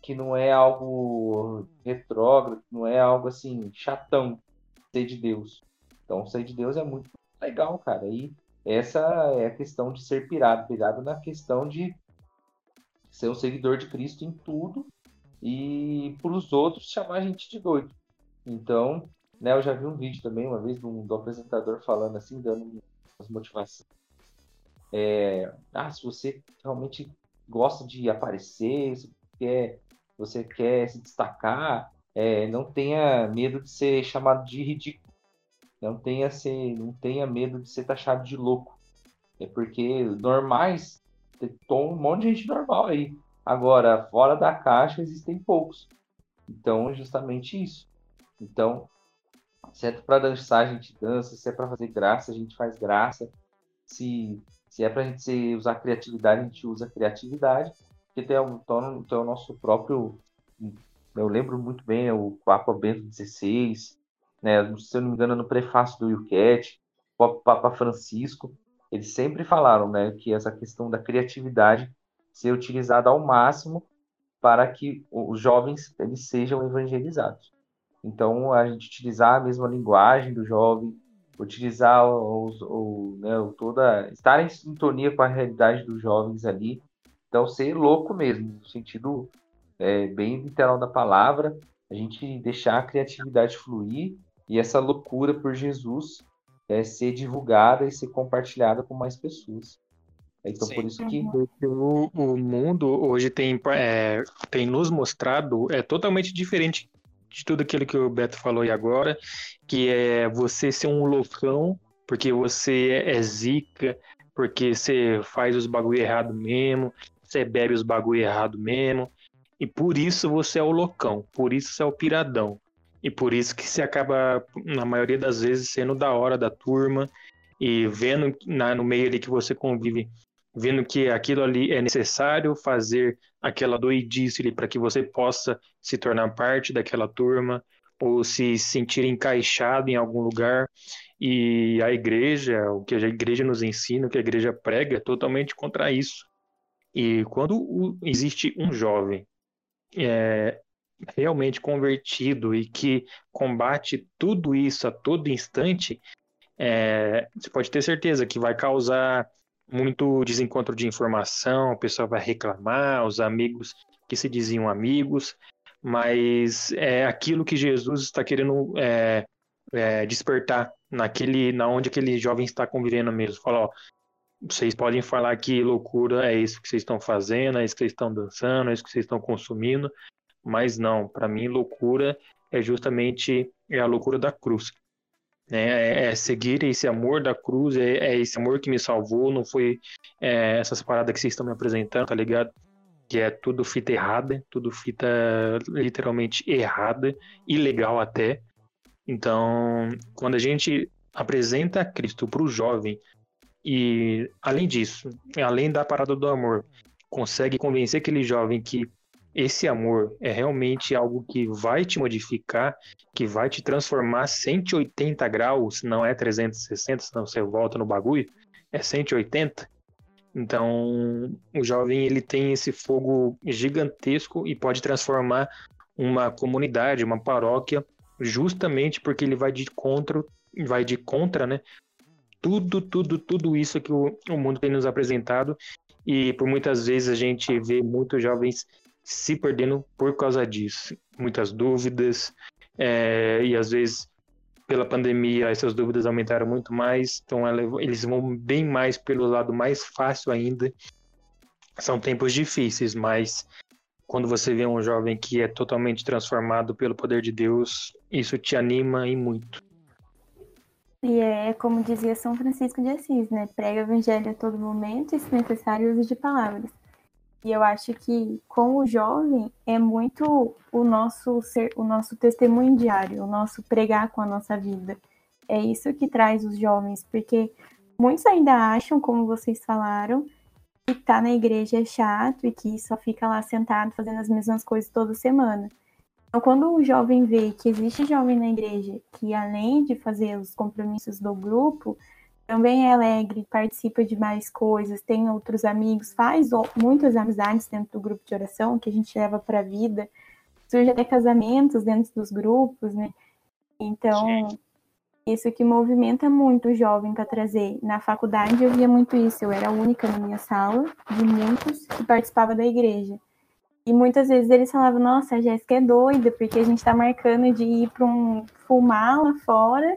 [0.00, 4.38] que não é algo retrógrado, não é algo assim chatão
[4.92, 5.62] ser de Deus.
[6.04, 8.06] Então, ser de Deus é muito legal, cara.
[8.06, 8.32] E
[8.64, 9.00] essa
[9.36, 11.94] é a questão de ser pirado, pirado na questão de
[13.10, 14.86] ser um seguidor de Cristo em tudo
[15.42, 17.90] e para os outros chamar a gente de doido.
[18.46, 19.08] Então,
[19.40, 22.82] né, eu já vi um vídeo também uma vez do, do apresentador falando assim, dando
[23.18, 23.88] as motivações.
[24.92, 27.10] É, ah, se você realmente
[27.48, 29.78] gosta de aparecer, se quer,
[30.18, 35.10] você quer se destacar, é, não tenha medo de ser chamado de ridículo
[35.80, 38.78] não tenha, ser, não tenha medo de ser taxado de louco.
[39.38, 41.02] É porque normais,
[41.38, 43.16] tem um monte de gente normal aí.
[43.50, 45.88] Agora, fora da caixa, existem poucos.
[46.48, 47.84] Então, é justamente isso.
[48.40, 48.88] Então,
[49.72, 51.34] se é para dançar, a gente dança.
[51.34, 53.28] Se é para fazer graça, a gente faz graça.
[53.84, 57.72] Se, se é para a gente usar criatividade, a gente usa criatividade.
[58.06, 60.16] Porque tem, tem, tem o nosso próprio.
[61.16, 63.74] Eu lembro muito bem é o Papa Bento XVI,
[64.40, 64.62] né?
[64.78, 66.80] Se eu não me engano, no prefácio do Yucat,
[67.18, 68.56] o Papa Francisco,
[68.92, 71.92] eles sempre falaram, né, que essa questão da criatividade
[72.40, 73.84] ser utilizada ao máximo
[74.40, 77.52] para que os jovens eles sejam evangelizados.
[78.02, 80.96] Então, a gente utilizar a mesma linguagem do jovem,
[81.38, 86.82] utilizar os, o, né, toda estar em sintonia com a realidade dos jovens ali.
[87.28, 89.28] Então, ser louco mesmo, no sentido
[89.78, 91.54] é, bem literal da palavra,
[91.90, 94.16] a gente deixar a criatividade fluir
[94.48, 96.22] e essa loucura por Jesus
[96.66, 99.78] é, ser divulgada e ser compartilhada com mais pessoas.
[100.44, 100.74] Então, Sim.
[100.74, 101.26] por isso que.
[101.66, 106.88] O, o mundo hoje tem, é, tem nos mostrado é totalmente diferente
[107.30, 109.16] de tudo aquilo que o Beto falou aí agora,
[109.66, 113.96] que é você ser um loucão, porque você é zica,
[114.34, 119.10] porque você faz os bagulho errado mesmo, você bebe os bagulho errado mesmo,
[119.60, 122.58] e por isso você é o loucão, por isso você é o piradão.
[123.02, 127.08] E por isso que você acaba, na maioria das vezes, sendo da hora da turma
[127.60, 130.08] e vendo na, no meio ali que você convive,
[130.54, 136.34] vendo que aquilo ali é necessário fazer aquela doidice para que você possa se tornar
[136.34, 137.64] parte daquela turma
[138.00, 140.68] ou se sentir encaixado em algum lugar.
[141.20, 145.00] E a igreja, o que a igreja nos ensina, o que a igreja prega, é
[145.00, 146.24] totalmente contra isso.
[146.94, 149.26] E quando existe um jovem
[149.96, 150.60] é,
[151.16, 156.00] realmente convertido e que combate tudo isso a todo instante,
[156.58, 159.26] é, você pode ter certeza que vai causar
[159.72, 163.74] muito desencontro de informação, o pessoal vai reclamar, os amigos
[164.08, 165.36] que se diziam amigos,
[165.82, 169.24] mas é aquilo que Jesus está querendo é,
[169.72, 173.40] é, despertar naquele, na onde aquele jovem está convivendo mesmo.
[173.42, 173.70] Fala, ó,
[174.42, 177.92] vocês podem falar que loucura é isso que vocês estão fazendo, é isso que vocês
[177.92, 179.90] estão dançando, é isso que vocês estão consumindo,
[180.42, 182.16] mas não, para mim loucura
[182.50, 184.72] é justamente é a loucura da cruz.
[185.50, 185.58] Né?
[185.58, 189.44] É, é seguir esse amor da cruz, é, é, esse amor que me salvou, não
[189.44, 189.80] foi
[190.20, 192.50] é, essas paradas que vocês estão me apresentando, tá ligado?
[193.08, 195.06] Que é tudo fita errada, tudo fita
[195.68, 197.14] literalmente errada,
[197.46, 198.40] ilegal até.
[199.06, 202.98] Então, quando a gente apresenta Cristo para o jovem,
[203.64, 206.64] e além disso, além da parada do amor,
[207.10, 208.88] consegue convencer aquele jovem que
[209.34, 212.76] esse amor é realmente algo que vai te modificar,
[213.14, 218.26] que vai te transformar 180 graus, não é 360, senão você volta no bagulho,
[218.72, 219.68] é 180.
[220.34, 225.48] Então, o jovem ele tem esse fogo gigantesco e pode transformar
[225.96, 227.84] uma comunidade, uma paróquia,
[228.20, 230.24] justamente porque ele vai de contra,
[230.66, 231.60] vai de contra, né?
[232.40, 235.56] Tudo, tudo, tudo isso que o, o mundo tem nos apresentado
[236.06, 238.66] e por muitas vezes a gente vê muitos jovens
[239.02, 240.96] se perdendo por causa disso.
[241.18, 242.32] Muitas dúvidas,
[242.78, 244.08] é, e às vezes
[244.66, 247.42] pela pandemia essas dúvidas aumentaram muito mais, então
[247.80, 250.72] eles vão bem mais pelo lado mais fácil ainda.
[251.76, 253.46] São tempos difíceis, mas
[254.06, 258.56] quando você vê um jovem que é totalmente transformado pelo poder de Deus, isso te
[258.56, 259.62] anima e muito.
[261.02, 263.48] E é como dizia São Francisco de Assis, né?
[263.56, 266.70] Prega o evangelho a todo momento e, se necessário, uso de palavras.
[267.44, 272.76] E eu acho que com o jovem é muito o nosso ser, o nosso testemunho
[272.76, 274.96] diário, o nosso pregar com a nossa vida.
[275.48, 277.50] É isso que traz os jovens, porque
[277.98, 280.26] muitos ainda acham, como vocês falaram,
[280.86, 284.62] que tá na igreja é chato e que só fica lá sentado fazendo as mesmas
[284.62, 285.68] coisas toda semana.
[286.28, 290.54] Então, quando o jovem vê que existe jovem na igreja que, além de fazer os
[290.54, 291.98] compromissos do grupo,
[292.50, 298.00] também é alegre, participa de mais coisas, tem outros amigos, faz muitas amizades dentro do
[298.00, 300.08] grupo de oração que a gente leva para a vida.
[300.66, 303.14] Surge até casamentos dentro dos grupos, né?
[303.78, 304.48] Então,
[305.24, 307.78] isso que movimenta muito o jovem para trazer.
[307.84, 311.86] Na faculdade eu via muito isso, eu era a única na minha sala, de muitos,
[311.86, 313.16] que participava da igreja.
[313.86, 317.54] E muitas vezes eles falavam, nossa, a Jéssica é doida, porque a gente está marcando
[317.54, 319.96] de ir para um fumar lá fora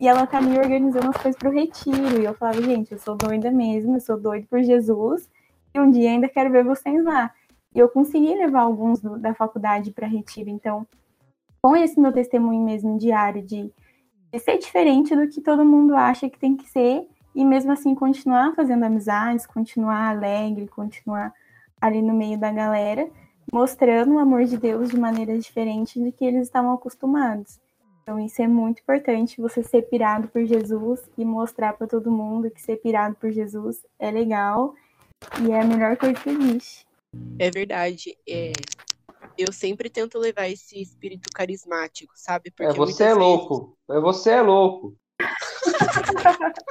[0.00, 2.20] e ela tá me organizando as coisas pro retiro.
[2.20, 5.28] E eu falava, gente, eu sou doida mesmo, eu sou doida por Jesus.
[5.74, 7.30] E um dia ainda quero ver vocês lá.
[7.74, 10.48] E eu consegui levar alguns do, da faculdade para retiro.
[10.48, 10.86] Então,
[11.60, 13.70] com esse meu testemunho mesmo diário de,
[14.32, 17.94] de ser diferente do que todo mundo acha que tem que ser, e mesmo assim
[17.94, 21.32] continuar fazendo amizades, continuar alegre, continuar
[21.78, 23.08] ali no meio da galera,
[23.52, 27.60] mostrando o amor de Deus de maneiras diferentes do que eles estavam acostumados.
[28.02, 32.50] Então, isso é muito importante, você ser pirado por Jesus e mostrar para todo mundo
[32.50, 34.74] que ser pirado por Jesus é legal
[35.42, 36.86] e é a melhor coisa que existe.
[37.38, 38.16] É verdade.
[38.28, 38.52] É...
[39.38, 42.50] Eu sempre tento levar esse espírito carismático, sabe?
[42.50, 43.18] Porque é, você é vezes...
[43.18, 43.76] louco.
[43.90, 44.96] É, você é louco.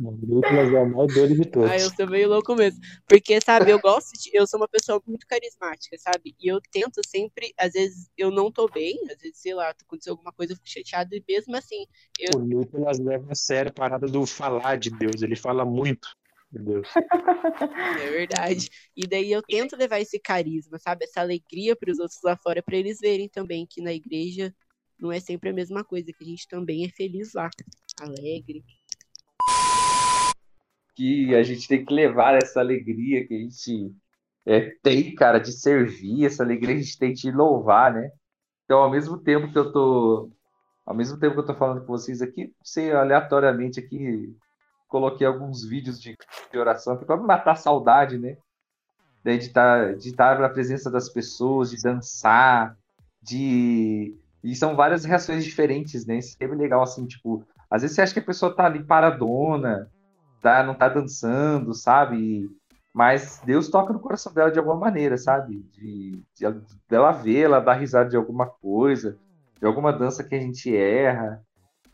[0.00, 1.70] O Nicolas é o mais doido de todos.
[1.70, 2.80] Ah, eu sou meio louco mesmo.
[3.06, 4.30] Porque, sabe, eu gosto de.
[4.32, 6.36] Eu sou uma pessoa muito carismática, sabe?
[6.40, 10.12] E eu tento sempre, às vezes eu não tô bem, às vezes, sei lá, aconteceu
[10.12, 11.84] alguma coisa, eu fico chateado, e mesmo assim.
[12.16, 12.38] Eu...
[12.38, 15.20] O Nicolas leva a sério a parada do falar de Deus.
[15.20, 16.08] Ele fala muito
[16.52, 16.88] de Deus.
[18.00, 18.70] É verdade.
[18.96, 21.06] E daí eu tento levar esse carisma, sabe?
[21.06, 24.54] Essa alegria para os outros lá fora, para eles verem também que na igreja
[24.96, 27.50] não é sempre a mesma coisa, que a gente também é feliz lá,
[28.00, 28.64] alegre.
[30.98, 33.94] Que a gente tem que levar essa alegria que a gente
[34.44, 38.10] é, tem, cara, de servir, essa alegria que a gente tem de louvar, né?
[38.64, 40.28] Então, ao mesmo tempo que eu tô.
[40.84, 44.34] Ao mesmo tempo que eu tô falando com vocês aqui, sei aleatoriamente aqui,
[44.88, 46.16] coloquei alguns vídeos de,
[46.50, 48.36] de oração aqui para matar a saudade, né?
[49.22, 52.76] De estar, de estar na presença das pessoas, de dançar,
[53.22, 54.16] de.
[54.42, 56.18] E são várias reações diferentes, né?
[56.18, 58.82] Isso é bem legal, assim, tipo, às vezes você acha que a pessoa tá ali
[58.82, 59.88] paradona,
[60.40, 62.50] tá, não tá dançando, sabe?
[62.92, 65.58] Mas Deus toca no coração dela de alguma maneira, sabe?
[65.72, 69.18] De, de, dela ver, ela dar risada de alguma coisa,
[69.58, 71.42] de alguma dança que a gente erra,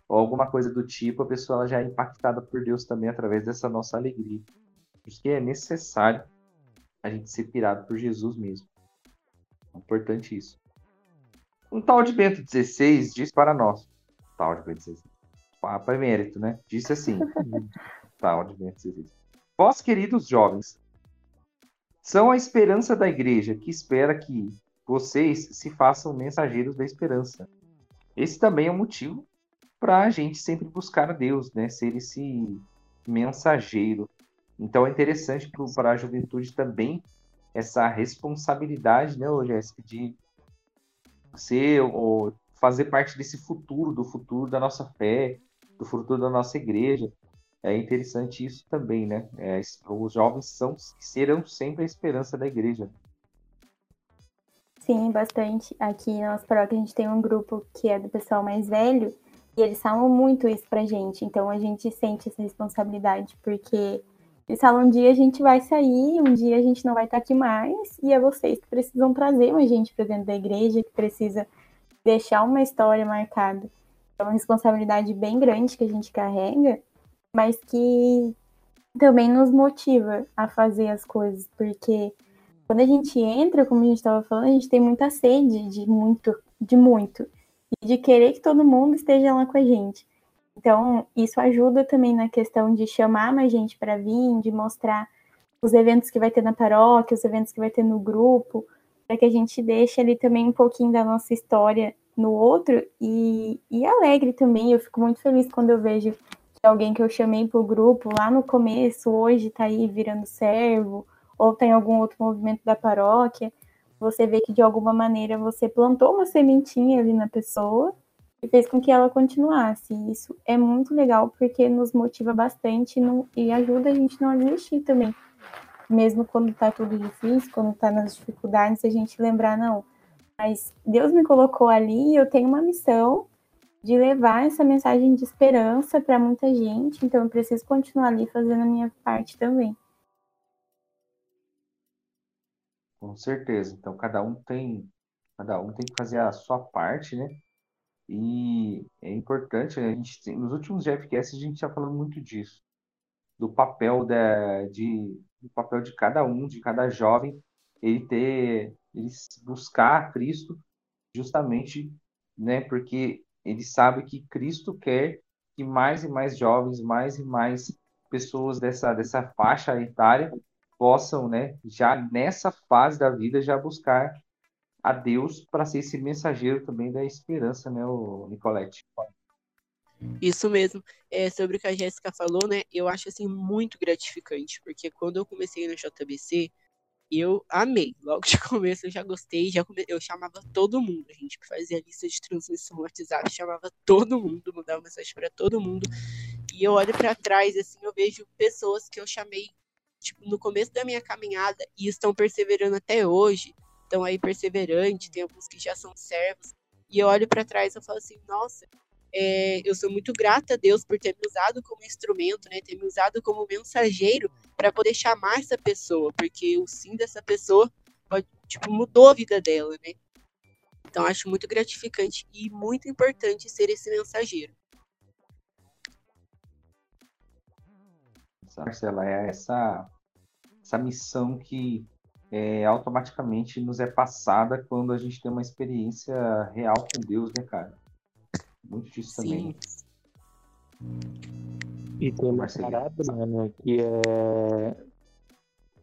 [0.09, 3.45] ou alguma coisa do tipo, a pessoa ela já é impactada por Deus também através
[3.45, 4.41] dessa nossa alegria.
[5.03, 6.23] Porque é necessário
[7.03, 8.67] a gente ser pirado por Jesus mesmo.
[9.75, 10.59] É importante isso.
[11.71, 13.89] Um tal de Bento XVI diz para nós,
[14.39, 15.03] tal de Bento XVI,
[15.61, 16.59] Papa Emérito, né?
[16.67, 17.19] Disse assim,
[18.25, 19.07] tal de Bento XVI.
[19.59, 20.81] Vós, queridos jovens,
[22.01, 24.49] são a esperança da igreja que espera que
[24.87, 27.47] vocês se façam mensageiros da esperança.
[28.17, 29.27] Esse também é o motivo
[29.79, 31.69] para a gente sempre buscar a Deus, né?
[31.69, 32.59] Ser esse
[33.07, 34.09] mensageiro.
[34.59, 37.03] Então é interessante para a juventude também
[37.53, 40.15] essa responsabilidade, né, Jéssica, de
[41.37, 45.39] ser ou fazer parte desse futuro, do futuro da nossa fé,
[45.79, 47.13] do futuro da nossa igreja.
[47.65, 49.27] É interessante isso também, né?
[49.39, 52.91] É, os jovens são, serão sempre a esperança da igreja.
[54.81, 55.75] Sim, bastante.
[55.81, 59.15] Aqui na nossa paróquia a gente tem um grupo que é do pessoal mais velho
[59.57, 64.03] e eles falam muito isso pra gente, então a gente sente essa responsabilidade, porque
[64.47, 67.17] eles falam um dia a gente vai sair, um dia a gente não vai estar
[67.17, 70.91] aqui mais, e é vocês que precisam trazer uma gente para dentro da igreja, que
[70.91, 71.47] precisa
[72.05, 73.71] deixar uma história marcada.
[74.19, 76.81] É uma responsabilidade bem grande que a gente carrega,
[77.35, 78.35] mas que
[78.99, 82.13] também nos motiva a fazer as coisas, porque
[82.67, 85.87] quando a gente entra, como a gente estava falando, a gente tem muita sede de
[85.87, 87.27] muito, de muito
[87.83, 90.07] e de querer que todo mundo esteja lá com a gente.
[90.57, 95.09] Então, isso ajuda também na questão de chamar mais gente para vir, de mostrar
[95.61, 98.65] os eventos que vai ter na paróquia, os eventos que vai ter no grupo,
[99.07, 103.61] para que a gente deixe ali também um pouquinho da nossa história no outro e,
[103.71, 104.73] e alegre também.
[104.73, 106.15] Eu fico muito feliz quando eu vejo
[106.65, 111.07] alguém que eu chamei para o grupo lá no começo, hoje está aí virando servo,
[111.39, 113.53] ou tem algum outro movimento da paróquia
[114.05, 117.95] você vê que de alguma maneira você plantou uma sementinha ali na pessoa
[118.43, 119.95] e fez com que ela continuasse.
[119.95, 123.01] E isso é muito legal porque nos motiva bastante
[123.37, 125.15] e ajuda a gente não a desistir também.
[125.89, 129.85] Mesmo quando tá tudo difícil, quando tá nas dificuldades, a gente lembrar, não,
[130.37, 133.27] mas Deus me colocou ali e eu tenho uma missão
[133.85, 138.63] de levar essa mensagem de esperança para muita gente, então eu preciso continuar ali fazendo
[138.63, 139.77] a minha parte também.
[142.99, 143.77] Com certeza.
[143.79, 144.91] Então cada um tem,
[145.37, 147.29] cada um tem que fazer a sua parte, né?
[148.09, 149.89] E é importante, né?
[149.89, 152.63] a gente tem, nos últimos GFQS a gente está falando muito disso,
[153.39, 157.39] do papel da, de, do papel de cada um, de cada jovem,
[157.83, 159.09] ele ter, ele
[159.43, 160.59] buscar Cristo,
[161.15, 161.93] justamente,
[162.37, 162.63] né?
[162.63, 165.21] Porque ele sabe que Cristo quer
[165.55, 167.77] que mais e mais jovens, mais e mais
[168.11, 170.33] pessoas dessa, dessa faixa etária
[170.79, 174.13] possam, né, já nessa fase da vida, já buscar
[174.83, 178.85] a Deus para ser esse mensageiro também da esperança, né, o Nicolete?
[180.21, 180.83] Isso mesmo.
[181.11, 185.17] É, sobre o que a Jéssica falou, né, eu acho assim muito gratificante, porque quando
[185.17, 186.53] eu comecei no JBC,
[187.11, 187.95] eu amei.
[188.03, 189.85] Logo de começo eu já gostei, já come...
[189.89, 194.53] eu chamava todo mundo, gente que fazia lista de transmissão no WhatsApp, chamava todo mundo,
[194.55, 195.89] mandava mensagem para todo mundo.
[196.53, 199.51] E eu olho para trás assim, eu vejo pessoas que eu chamei
[200.01, 203.55] tipo, no começo da minha caminhada e estão perseverando até hoje,
[203.85, 206.55] estão aí perseverantes, tem alguns que já são servos,
[206.91, 208.69] e eu olho para trás e falo assim, nossa,
[209.15, 212.75] é, eu sou muito grata a Deus por ter me usado como instrumento, né, ter
[212.75, 217.71] me usado como mensageiro para poder chamar essa pessoa, porque o sim dessa pessoa
[218.47, 219.95] tipo, mudou a vida dela, né?
[220.87, 224.55] Então acho muito gratificante e muito importante ser esse mensageiro.
[228.57, 229.91] Marcela, é essa,
[230.63, 231.85] essa missão que
[232.31, 236.15] é, automaticamente nos é passada quando a gente tem uma experiência
[236.55, 237.77] real com Deus, né, cara?
[238.69, 239.29] Muito disso Sim.
[239.29, 239.57] também.
[242.01, 244.77] E tem uma parada, mano, que é.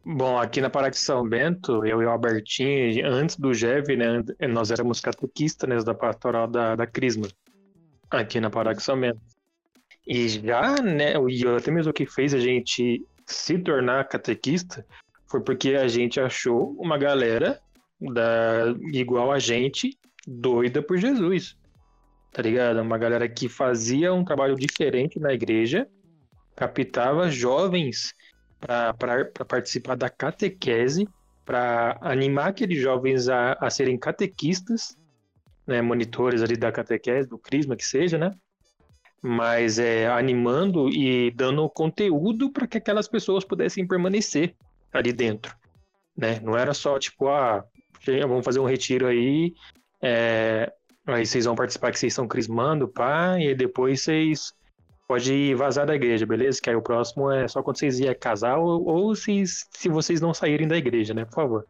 [0.04, 4.24] Bom, aqui na Pará de São Bento, eu e o Albertinho, antes do GEV, né,
[4.50, 7.28] nós éramos catequistas né, da pastoral da, da Crisma,
[8.10, 9.22] aqui na Pará de São Bento.
[10.08, 14.84] E já, né, e até mesmo o que fez a gente se tornar catequista
[15.28, 17.62] foi porque a gente achou uma galera
[18.00, 21.56] da, igual a gente, doida por Jesus.
[22.32, 22.82] Tá ligado?
[22.82, 25.88] Uma galera que fazia um trabalho diferente na igreja,
[26.56, 28.14] captava jovens
[28.60, 31.08] para participar da catequese,
[31.44, 34.96] para animar aqueles jovens a, a serem catequistas,
[35.66, 38.32] né, monitores ali da catequese, do crisma que seja, né?
[39.22, 44.56] Mas é, animando e dando conteúdo para que aquelas pessoas pudessem permanecer
[44.94, 45.56] ali dentro,
[46.16, 46.40] né?
[46.42, 47.64] Não era só tipo, ah,
[48.28, 49.54] vamos fazer um retiro aí,
[50.02, 50.72] é,
[51.06, 54.54] aí vocês vão participar que vocês estão crismando, pá, e depois vocês
[55.08, 56.62] pode vazar da igreja, beleza?
[56.62, 60.22] Que aí o próximo é só quando vocês iam casar ou, ou se, se vocês
[60.22, 61.26] não saírem da igreja, né?
[61.26, 61.68] Por favor.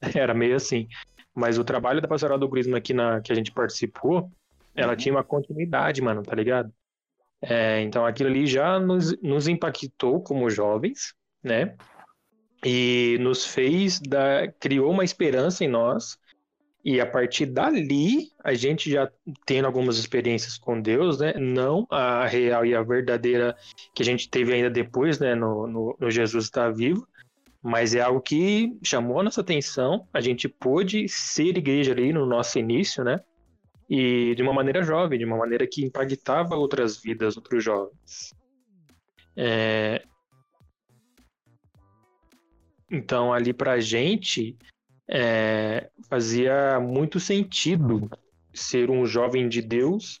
[0.14, 0.88] Era meio assim.
[1.34, 4.30] Mas o trabalho da pastoral do Crisma aqui na, que a gente participou,
[4.74, 4.96] ela Uhum.
[4.96, 6.72] tinha uma continuidade, mano, tá ligado?
[7.40, 11.76] É, então aquilo ali já nos, nos impactou como jovens, né?
[12.64, 16.16] E nos fez, dar, criou uma esperança em nós.
[16.84, 19.08] E a partir dali, a gente já
[19.46, 21.32] tendo algumas experiências com Deus, né?
[21.34, 23.56] Não a real e a verdadeira
[23.94, 25.34] que a gente teve ainda depois, né?
[25.34, 27.06] No, no, no Jesus está vivo.
[27.62, 30.08] Mas é algo que chamou a nossa atenção.
[30.12, 33.20] A gente pôde ser igreja ali no nosso início, né?
[33.88, 38.34] E de uma maneira jovem, de uma maneira que impactava outras vidas, outros jovens.
[39.36, 40.02] É...
[42.90, 44.56] Então, ali pra gente,
[45.14, 48.08] é, fazia muito sentido
[48.54, 50.20] ser um jovem de Deus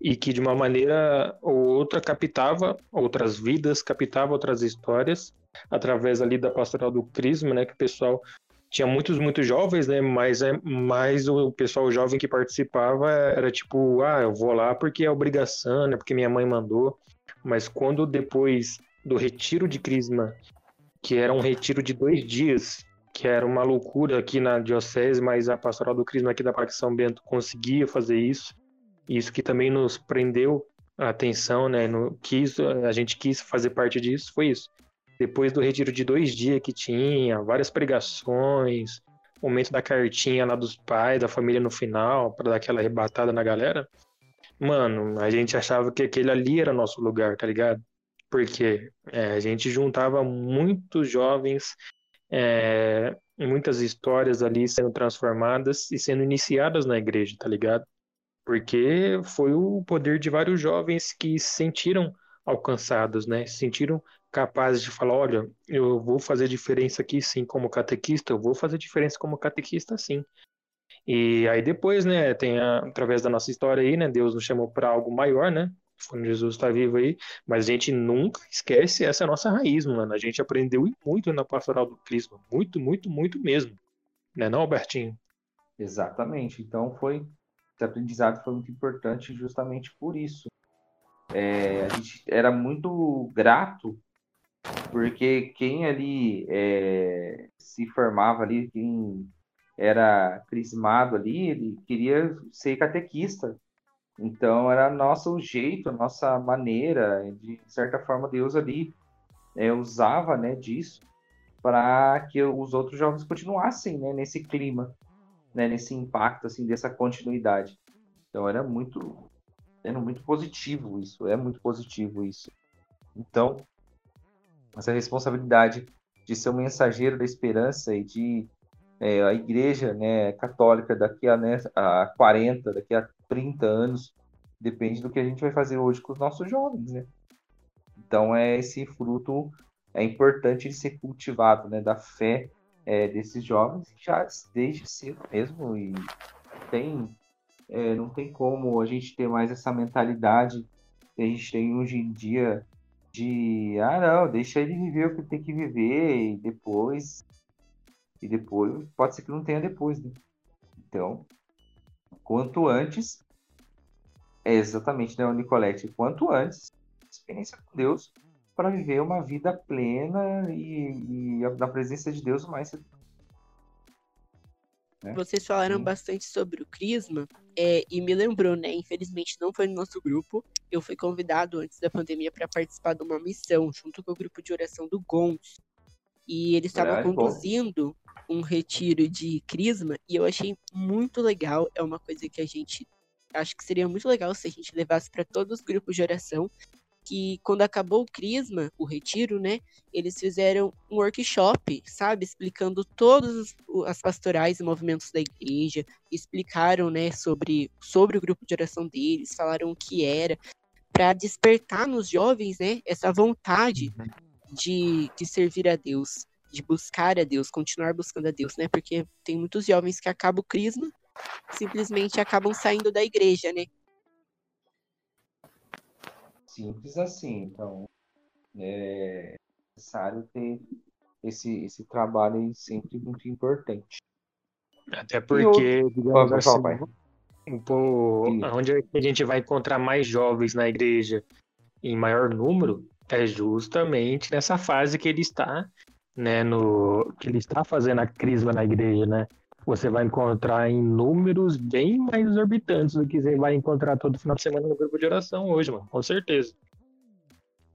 [0.00, 5.34] e que de uma maneira ou outra captava outras vidas, captava outras histórias
[5.70, 8.22] através ali da pastoral do Crisma, né, que o pessoal
[8.70, 14.02] tinha muitos muitos jovens, né, mas é mais o pessoal jovem que participava era tipo,
[14.02, 16.98] ah, eu vou lá porque é obrigação, né, porque minha mãe mandou.
[17.44, 20.34] Mas quando depois do retiro de Crisma,
[21.02, 22.84] que era um retiro de dois dias,
[23.16, 26.74] que era uma loucura aqui na diocese, mas a pastoral do Crisma aqui da Parque
[26.74, 28.54] São Bento conseguia fazer isso.
[29.08, 30.66] Isso que também nos prendeu
[30.98, 31.88] a atenção, né?
[31.88, 34.68] No, quis, a gente quis fazer parte disso, foi isso.
[35.18, 39.00] Depois do retiro de dois dias que tinha, várias pregações,
[39.40, 43.42] momento da cartinha lá dos pais, da família no final, para dar aquela arrebatada na
[43.42, 43.88] galera.
[44.60, 47.82] Mano, a gente achava que aquele ali era nosso lugar, tá ligado?
[48.30, 51.74] Porque é, a gente juntava muitos jovens
[52.30, 57.84] é, muitas histórias ali sendo transformadas e sendo iniciadas na igreja, tá ligado?
[58.44, 62.12] Porque foi o poder de vários jovens que se sentiram
[62.44, 63.44] alcançados, né?
[63.46, 68.40] Se sentiram capazes de falar, olha, eu vou fazer diferença aqui sim como catequista, eu
[68.40, 70.24] vou fazer diferença como catequista sim.
[71.06, 74.70] E aí depois, né, tem a, através da nossa história aí, né, Deus nos chamou
[74.70, 75.70] para algo maior, né?
[76.08, 77.16] Quando Jesus está vivo aí,
[77.46, 80.12] mas a gente nunca esquece essa é nossa raiz, mano.
[80.12, 83.76] A gente aprendeu muito na pastoral do Cristo, muito, muito, muito mesmo.
[84.36, 85.18] Né, não, Albertinho?
[85.78, 86.62] Exatamente.
[86.62, 87.26] Então foi
[87.74, 90.48] esse aprendizado foi muito importante justamente por isso.
[91.32, 93.98] É, a gente era muito grato
[94.90, 99.28] porque quem ali é, se formava ali, quem
[99.76, 103.58] era crismado ali, ele queria ser catequista.
[104.18, 108.94] Então era nosso jeito, nossa maneira, de certa forma Deus ali
[109.56, 111.00] é, usava, né, disso
[111.66, 114.94] para que os outros jovens continuassem, né, nesse clima,
[115.52, 117.76] né, nesse impacto assim dessa continuidade.
[118.30, 119.28] Então era muito
[119.82, 122.52] era muito positivo isso, é muito positivo isso.
[123.16, 123.56] Então
[124.76, 125.86] essa responsabilidade
[126.24, 128.46] de ser um mensageiro da esperança e de
[129.00, 134.14] é, a igreja né, católica daqui a, né, a 40, daqui a 30 anos,
[134.60, 137.06] depende do que a gente vai fazer hoje com os nossos jovens, né?
[137.98, 139.50] Então é esse fruto
[139.92, 142.50] é importante de ser cultivado, né, da fé
[142.84, 145.94] é, desses jovens já desde cedo mesmo e
[146.70, 147.16] tem
[147.68, 150.64] é, não tem como a gente ter mais essa mentalidade
[151.14, 152.64] que a gente tem hoje em dia
[153.10, 157.24] de ah não, deixa ele viver o que tem que viver e depois
[158.20, 160.10] e depois pode ser que não tenha depois, né?
[160.78, 161.26] Então,
[162.26, 163.24] quanto antes
[164.44, 166.72] é exatamente, né, Nicolete, quanto antes
[167.10, 168.12] experiência com Deus
[168.54, 172.72] para viver uma vida plena e, e na presença de Deus mais
[175.02, 175.12] né?
[175.14, 175.84] Vocês falaram Sim.
[175.84, 178.72] bastante sobre o Crisma é, e me lembrou, né?
[178.74, 180.44] Infelizmente não foi no nosso grupo.
[180.70, 184.42] Eu fui convidado antes da pandemia para participar de uma missão junto com o grupo
[184.42, 185.60] de oração do GONS.
[186.26, 188.05] E eles estavam conduzindo bom.
[188.28, 191.70] Um retiro de Crisma e eu achei muito legal.
[191.74, 192.86] É uma coisa que a gente
[193.34, 196.50] acho que seria muito legal se a gente levasse para todos os grupos de oração
[197.06, 199.60] que quando acabou o Crisma, o retiro, né,
[199.92, 203.54] eles fizeram um workshop, sabe, explicando todas
[203.86, 209.36] as pastorais e movimentos da igreja, explicaram, né, sobre, sobre o grupo de oração deles,
[209.36, 210.36] falaram o que era,
[210.92, 214.06] para despertar nos jovens, né, essa vontade uhum.
[214.52, 216.26] de, de servir a Deus,
[216.56, 220.40] de buscar a Deus, continuar buscando a Deus, né, porque tem muitos jovens que acabam
[220.40, 220.90] o Crisma,
[221.52, 223.66] simplesmente acabam saindo da igreja, né,
[226.56, 227.42] simples assim.
[227.42, 227.88] Então,
[228.58, 229.36] é
[229.76, 230.58] necessário ter
[231.22, 233.98] esse, esse trabalho sempre muito importante.
[234.90, 236.50] Até porque, digamos assim,
[238.52, 241.22] onde a gente vai encontrar mais jovens na igreja?
[241.82, 242.88] Em maior número?
[243.08, 245.68] É justamente nessa fase que ele está,
[246.16, 249.26] né, no que ele está fazendo a crisma na igreja, né?
[249.66, 254.36] Você vai encontrar em números bem mais exorbitantes do que você vai encontrar todo final
[254.36, 256.54] de semana no grupo de oração hoje, mano, com certeza.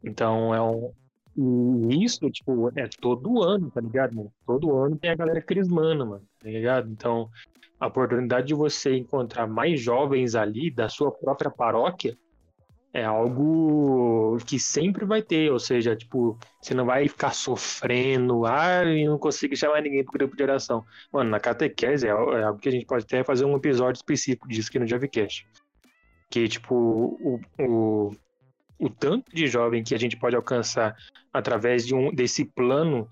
[0.03, 0.91] Então é um.
[1.89, 4.33] Isso, tipo, é todo ano, tá ligado, mano?
[4.45, 6.89] Todo ano tem a galera crismana, mano, tá ligado?
[6.89, 7.29] Então,
[7.79, 12.17] a oportunidade de você encontrar mais jovens ali da sua própria paróquia
[12.93, 18.83] é algo que sempre vai ter, ou seja, tipo, você não vai ficar sofrendo, ah,
[18.85, 20.85] eu não consigo chamar ninguém pro grupo de oração.
[21.11, 24.47] Mano, na catequese é, é algo que a gente pode até fazer um episódio específico
[24.47, 25.47] disso aqui no Javicast.
[26.29, 28.11] Que, tipo, o, o,
[28.77, 30.95] o tanto de jovem que a gente pode alcançar
[31.31, 33.07] através de um, desse plano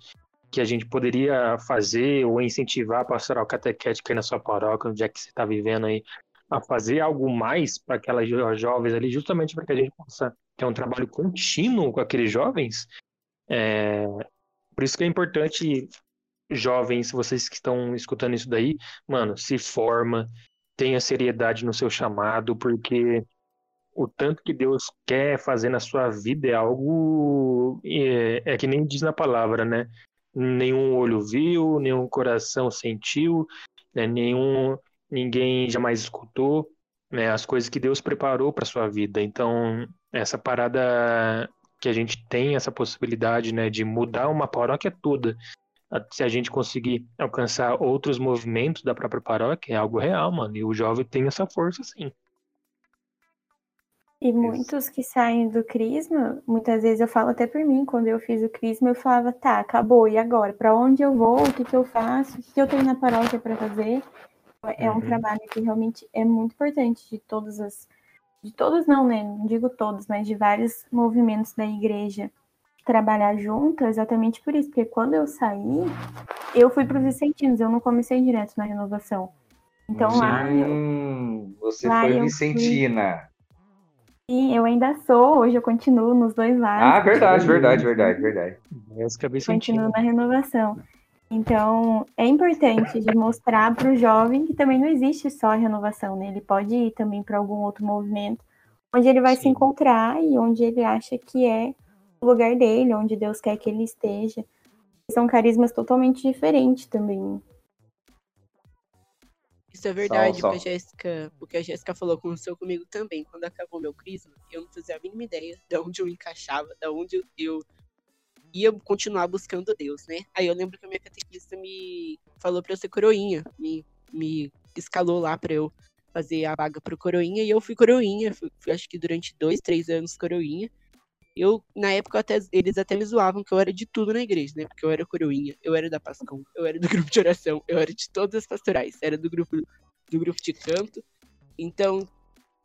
[0.52, 5.04] que a gente poderia fazer ou incentivar a pastoral catequética aí na sua paróquia, onde
[5.04, 6.04] é que você está vivendo aí,
[6.50, 8.28] a fazer algo mais para aquelas
[8.60, 12.88] jovens ali, justamente para que a gente possa ter um trabalho contínuo com aqueles jovens.
[13.47, 14.06] É...
[14.76, 15.88] Por isso que é importante,
[16.50, 18.78] jovens, vocês que estão escutando isso daí,
[19.08, 20.28] mano, se forma,
[20.76, 23.24] tenha seriedade no seu chamado, porque
[23.93, 27.82] o tanto que Deus quer fazer na sua vida é algo.
[27.84, 29.88] É, é que nem diz na palavra, né?
[30.34, 33.45] Nenhum olho viu, nenhum coração sentiu,
[33.93, 34.08] né?
[34.08, 34.78] nenhum
[35.10, 36.70] ninguém jamais escutou,
[37.12, 39.22] né, as coisas que Deus preparou para sua vida.
[39.22, 41.49] Então, essa parada
[41.80, 45.36] que a gente tem essa possibilidade, né, de mudar uma paróquia toda,
[46.12, 50.55] se a gente conseguir alcançar outros movimentos da própria paróquia, é algo real, mano.
[50.55, 52.12] E o jovem tem essa força, sim.
[54.22, 58.20] E muitos que saem do Crisma, muitas vezes eu falo até por mim, quando eu
[58.20, 60.51] fiz o Crisma, eu falava, tá, acabou, e agora?
[60.51, 61.41] Para onde eu vou?
[61.41, 62.38] O que, que eu faço?
[62.38, 64.03] O que, que eu tenho na paróquia para fazer?
[64.78, 65.01] É um uhum.
[65.01, 67.88] trabalho que realmente é muito importante de todas as.
[68.43, 69.24] De todos, não, né?
[69.24, 72.32] Não digo todos, mas de vários movimentos da igreja
[72.86, 74.70] trabalhar junto, exatamente por isso.
[74.70, 75.86] Porque quando eu saí,
[76.55, 79.30] eu fui para os Vicentinos, eu não comecei direto na renovação.
[79.89, 80.51] Então Sim, lá.
[80.51, 83.18] Eu, você lá foi Vicentina.
[83.18, 83.30] Fui...
[84.30, 86.95] Sim, eu ainda sou, hoje eu continuo nos dois lados.
[86.95, 88.57] Ah, verdade, verdade, verdade, verdade.
[89.45, 90.78] Continuo na renovação.
[91.32, 96.16] Então, é importante de mostrar para o jovem que também não existe só a renovação,
[96.16, 96.30] né?
[96.30, 98.44] Ele pode ir também para algum outro movimento,
[98.94, 99.44] onde ele vai Sim.
[99.44, 101.76] se encontrar e onde ele acha que é
[102.20, 104.44] o lugar dele, onde Deus quer que ele esteja.
[105.12, 107.40] São carismas totalmente diferentes também.
[109.72, 110.58] Isso é verdade, só, só.
[110.58, 113.24] Jéssica, o que a Jéssica falou aconteceu comigo também.
[113.24, 116.88] Quando acabou meu crisma, eu não fazia a mínima ideia de onde eu encaixava, de
[116.90, 117.64] onde eu
[118.54, 120.20] ia continuar buscando Deus, né?
[120.36, 124.52] Aí eu lembro que a minha catequista me falou para eu ser coroinha, me, me
[124.76, 125.72] escalou lá para eu
[126.14, 129.89] fazer a vaga pro coroinha e eu fui coroinha, fui, acho que durante dois, três
[129.89, 130.70] anos coroinha.
[131.36, 134.54] Eu, na época, até, eles até me zoavam que eu era de tudo na igreja,
[134.58, 134.68] né?
[134.68, 137.78] Porque eu era coroinha, eu era da Pascom, eu era do grupo de oração, eu
[137.78, 139.56] era de todas as pastorais, era do grupo,
[140.12, 141.04] do grupo de canto.
[141.58, 142.06] Então,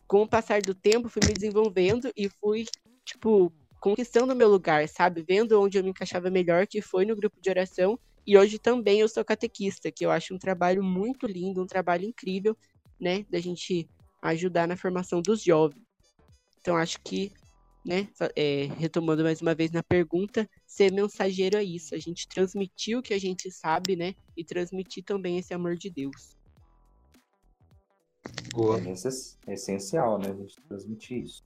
[0.09, 2.65] com o passar do tempo, fui me desenvolvendo e fui,
[3.05, 3.53] tipo,
[3.85, 5.23] conquistando meu lugar, sabe?
[5.29, 7.99] Vendo onde eu me encaixava melhor, que foi no grupo de oração.
[8.27, 12.07] E hoje também eu sou catequista, que eu acho um trabalho muito lindo, um trabalho
[12.07, 12.57] incrível,
[12.99, 13.27] né?
[13.29, 13.87] Da gente
[14.23, 15.83] ajudar na formação dos jovens.
[16.59, 17.31] Então acho que,
[17.85, 22.97] né, é, retomando mais uma vez na pergunta, ser mensageiro é isso, a gente transmitir
[22.97, 24.15] o que a gente sabe, né?
[24.35, 26.35] E transmitir também esse amor de Deus.
[28.51, 28.81] Boa.
[29.47, 30.31] É essencial, né?
[30.31, 31.45] A gente transmitir isso.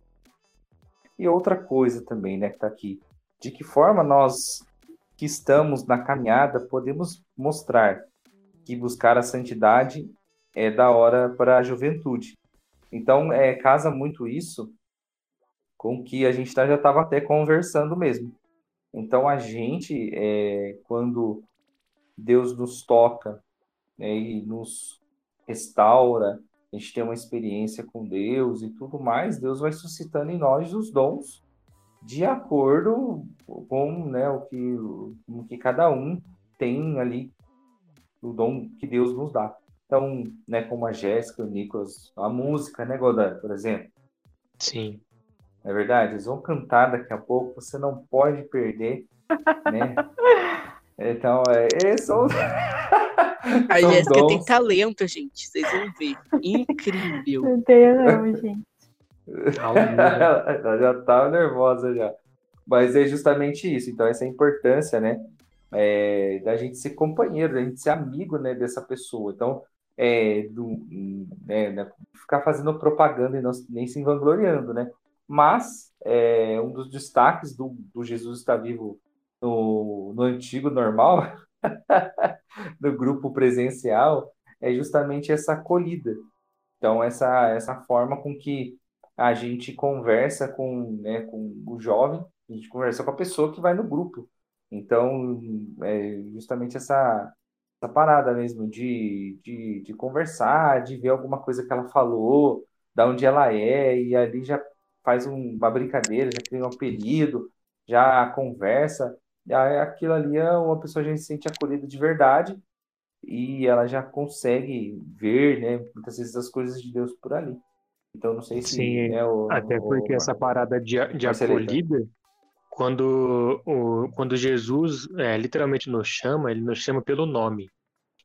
[1.19, 3.01] E outra coisa também, né, que tá aqui.
[3.41, 4.65] de que forma nós
[5.17, 8.05] que estamos na caminhada podemos mostrar
[8.65, 10.09] que buscar a santidade
[10.55, 12.39] é da hora para a juventude.
[12.91, 14.73] Então, é, casa muito isso
[15.77, 18.35] com que a gente tá, já estava até conversando mesmo.
[18.93, 21.43] Então, a gente, é, quando
[22.17, 23.43] Deus nos toca
[23.97, 25.01] né, e nos
[25.47, 26.41] restaura,
[26.73, 30.75] a gente tem uma experiência com Deus e tudo mais, Deus vai suscitando em nós
[30.75, 31.43] os dons
[32.03, 33.25] de acordo
[33.69, 34.77] com né, o, que,
[35.29, 36.21] o que cada um
[36.57, 37.33] tem ali,
[38.23, 39.57] o dom que Deus nos dá.
[39.87, 43.91] Então, né, como a Jéssica, o Nicolas, a música, né, Godard, por exemplo?
[44.59, 45.01] Sim.
[45.65, 49.07] É verdade, eles vão cantar daqui a pouco, você não pode perder,
[49.73, 49.95] né?
[51.01, 52.27] Então, é, é são...
[53.69, 54.27] A Jéssica dons...
[54.29, 56.17] tem talento, gente, vocês vão ver.
[56.43, 57.43] Incrível.
[57.43, 58.63] Não tenho não, gente.
[59.59, 62.13] Ela já tá nervosa já.
[62.67, 63.91] Mas é justamente isso.
[63.91, 65.21] Então, essa é importância, né?
[65.73, 69.33] É, da gente ser companheiro, da gente ser amigo, né, dessa pessoa.
[69.33, 69.63] Então,
[69.97, 70.79] é, do,
[71.45, 74.91] né, né, ficar fazendo propaganda e não, nem se vangloriando, né?
[75.27, 78.99] Mas é, um dos destaques do, do Jesus está vivo
[79.43, 81.33] no, no antigo normal,
[82.81, 86.15] do grupo presencial, é justamente essa acolhida.
[86.79, 88.79] Então, essa, essa forma com que
[89.17, 93.61] a gente conversa com, né, com o jovem, a gente conversa com a pessoa que
[93.61, 94.29] vai no grupo.
[94.71, 95.41] Então,
[95.83, 97.33] é justamente essa,
[97.81, 103.07] essa parada mesmo de, de, de conversar, de ver alguma coisa que ela falou, da
[103.09, 104.63] onde ela é, e ali já
[105.05, 107.51] faz um, uma brincadeira, já cria um apelido,
[107.87, 109.17] já conversa.
[109.55, 112.59] Aquilo ali é uma pessoa já se sente acolhida de verdade
[113.23, 117.57] e ela já consegue ver, né, muitas vezes as coisas de Deus por ali.
[118.15, 119.51] Então não sei se Sim, é o.
[119.51, 120.17] Até porque o...
[120.17, 122.07] essa parada de, de acolhida,
[122.71, 127.69] quando, o, quando Jesus é, literalmente nos chama, ele nos chama pelo nome.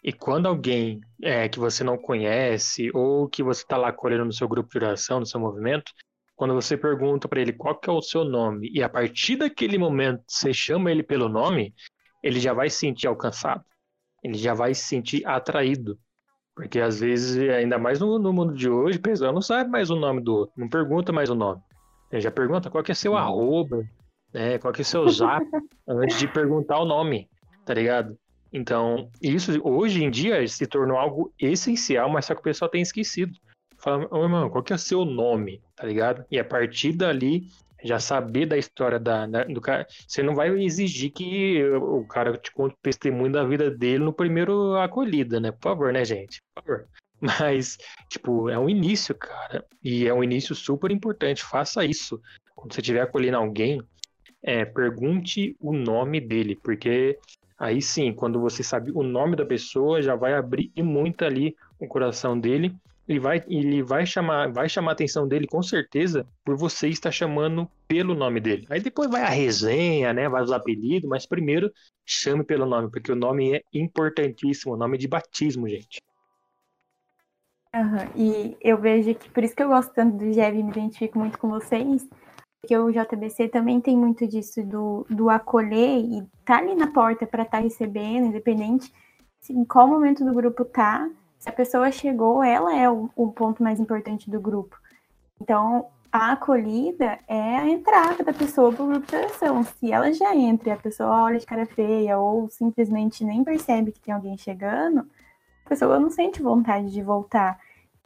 [0.03, 4.34] E quando alguém é, que você não conhece, ou que você está lá acolhendo no
[4.34, 5.93] seu grupo de oração, no seu movimento,
[6.36, 9.78] quando você pergunta para ele qual que é o seu nome, e a partir daquele
[9.78, 11.74] momento você chama ele pelo nome,
[12.24, 13.64] ele já vai se sentir alcançado.
[14.24, 16.00] Ele já vai se sentir atraído.
[16.56, 19.90] Porque às vezes, ainda mais no, no mundo de hoje, o pessoal não sabe mais
[19.90, 21.62] o nome do outro, não pergunta mais o nome.
[22.12, 23.84] Ele já pergunta qual que é seu arroba,
[24.32, 24.60] né?
[24.60, 25.46] Qual que é seu zap,
[25.88, 27.28] antes de perguntar o nome,
[27.66, 28.18] tá ligado?
[28.52, 32.84] Então, isso hoje em dia se tornou algo essencial, mas só que o pessoal tem
[32.84, 33.34] esquecido.
[33.84, 36.24] Fala, ô irmão, qual que é o seu nome, tá ligado?
[36.32, 37.48] E a partir dali,
[37.84, 39.86] já saber da história da, da, do cara.
[40.08, 44.14] Você não vai exigir que o cara te conte o testemunho da vida dele no
[44.14, 45.52] primeiro acolhida, né?
[45.52, 46.42] Por favor, né, gente?
[46.56, 46.88] Por favor.
[47.20, 47.78] Mas,
[48.08, 49.66] tipo, é um início, cara.
[49.84, 51.44] E é um início super importante.
[51.44, 52.22] Faça isso.
[52.56, 53.82] Quando você estiver acolhendo alguém,
[54.42, 57.20] é, pergunte o nome dele, porque
[57.60, 61.86] aí sim, quando você sabe o nome da pessoa, já vai abrir muito ali o
[61.86, 62.74] coração dele
[63.08, 67.12] ele vai, ele vai chamar, vai chamar a atenção dele com certeza por você estar
[67.12, 68.66] chamando pelo nome dele.
[68.70, 70.30] Aí depois vai a resenha, né?
[70.30, 71.72] Vai os apelidos, mas primeiro
[72.06, 76.01] chame pelo nome, porque o nome é importantíssimo, o nome de batismo, gente.
[77.76, 78.12] Uhum.
[78.16, 81.18] E eu vejo que por isso que eu gosto tanto do GEV e me identifico
[81.18, 82.08] muito com vocês,
[82.62, 87.26] porque o JBC também tem muito disso do, do acolher e tá ali na porta
[87.26, 88.93] para estar tá recebendo, independente
[89.49, 91.10] em qual momento do grupo tá,
[91.44, 94.80] se a pessoa chegou, ela é o, o ponto mais importante do grupo.
[95.41, 99.62] Então, a acolhida é a entrada da pessoa para o grupo de oração.
[99.62, 103.91] Se ela já entra e a pessoa olha de cara feia ou simplesmente nem percebe
[103.91, 105.00] que tem alguém chegando,
[105.66, 107.60] a pessoa não sente vontade de voltar.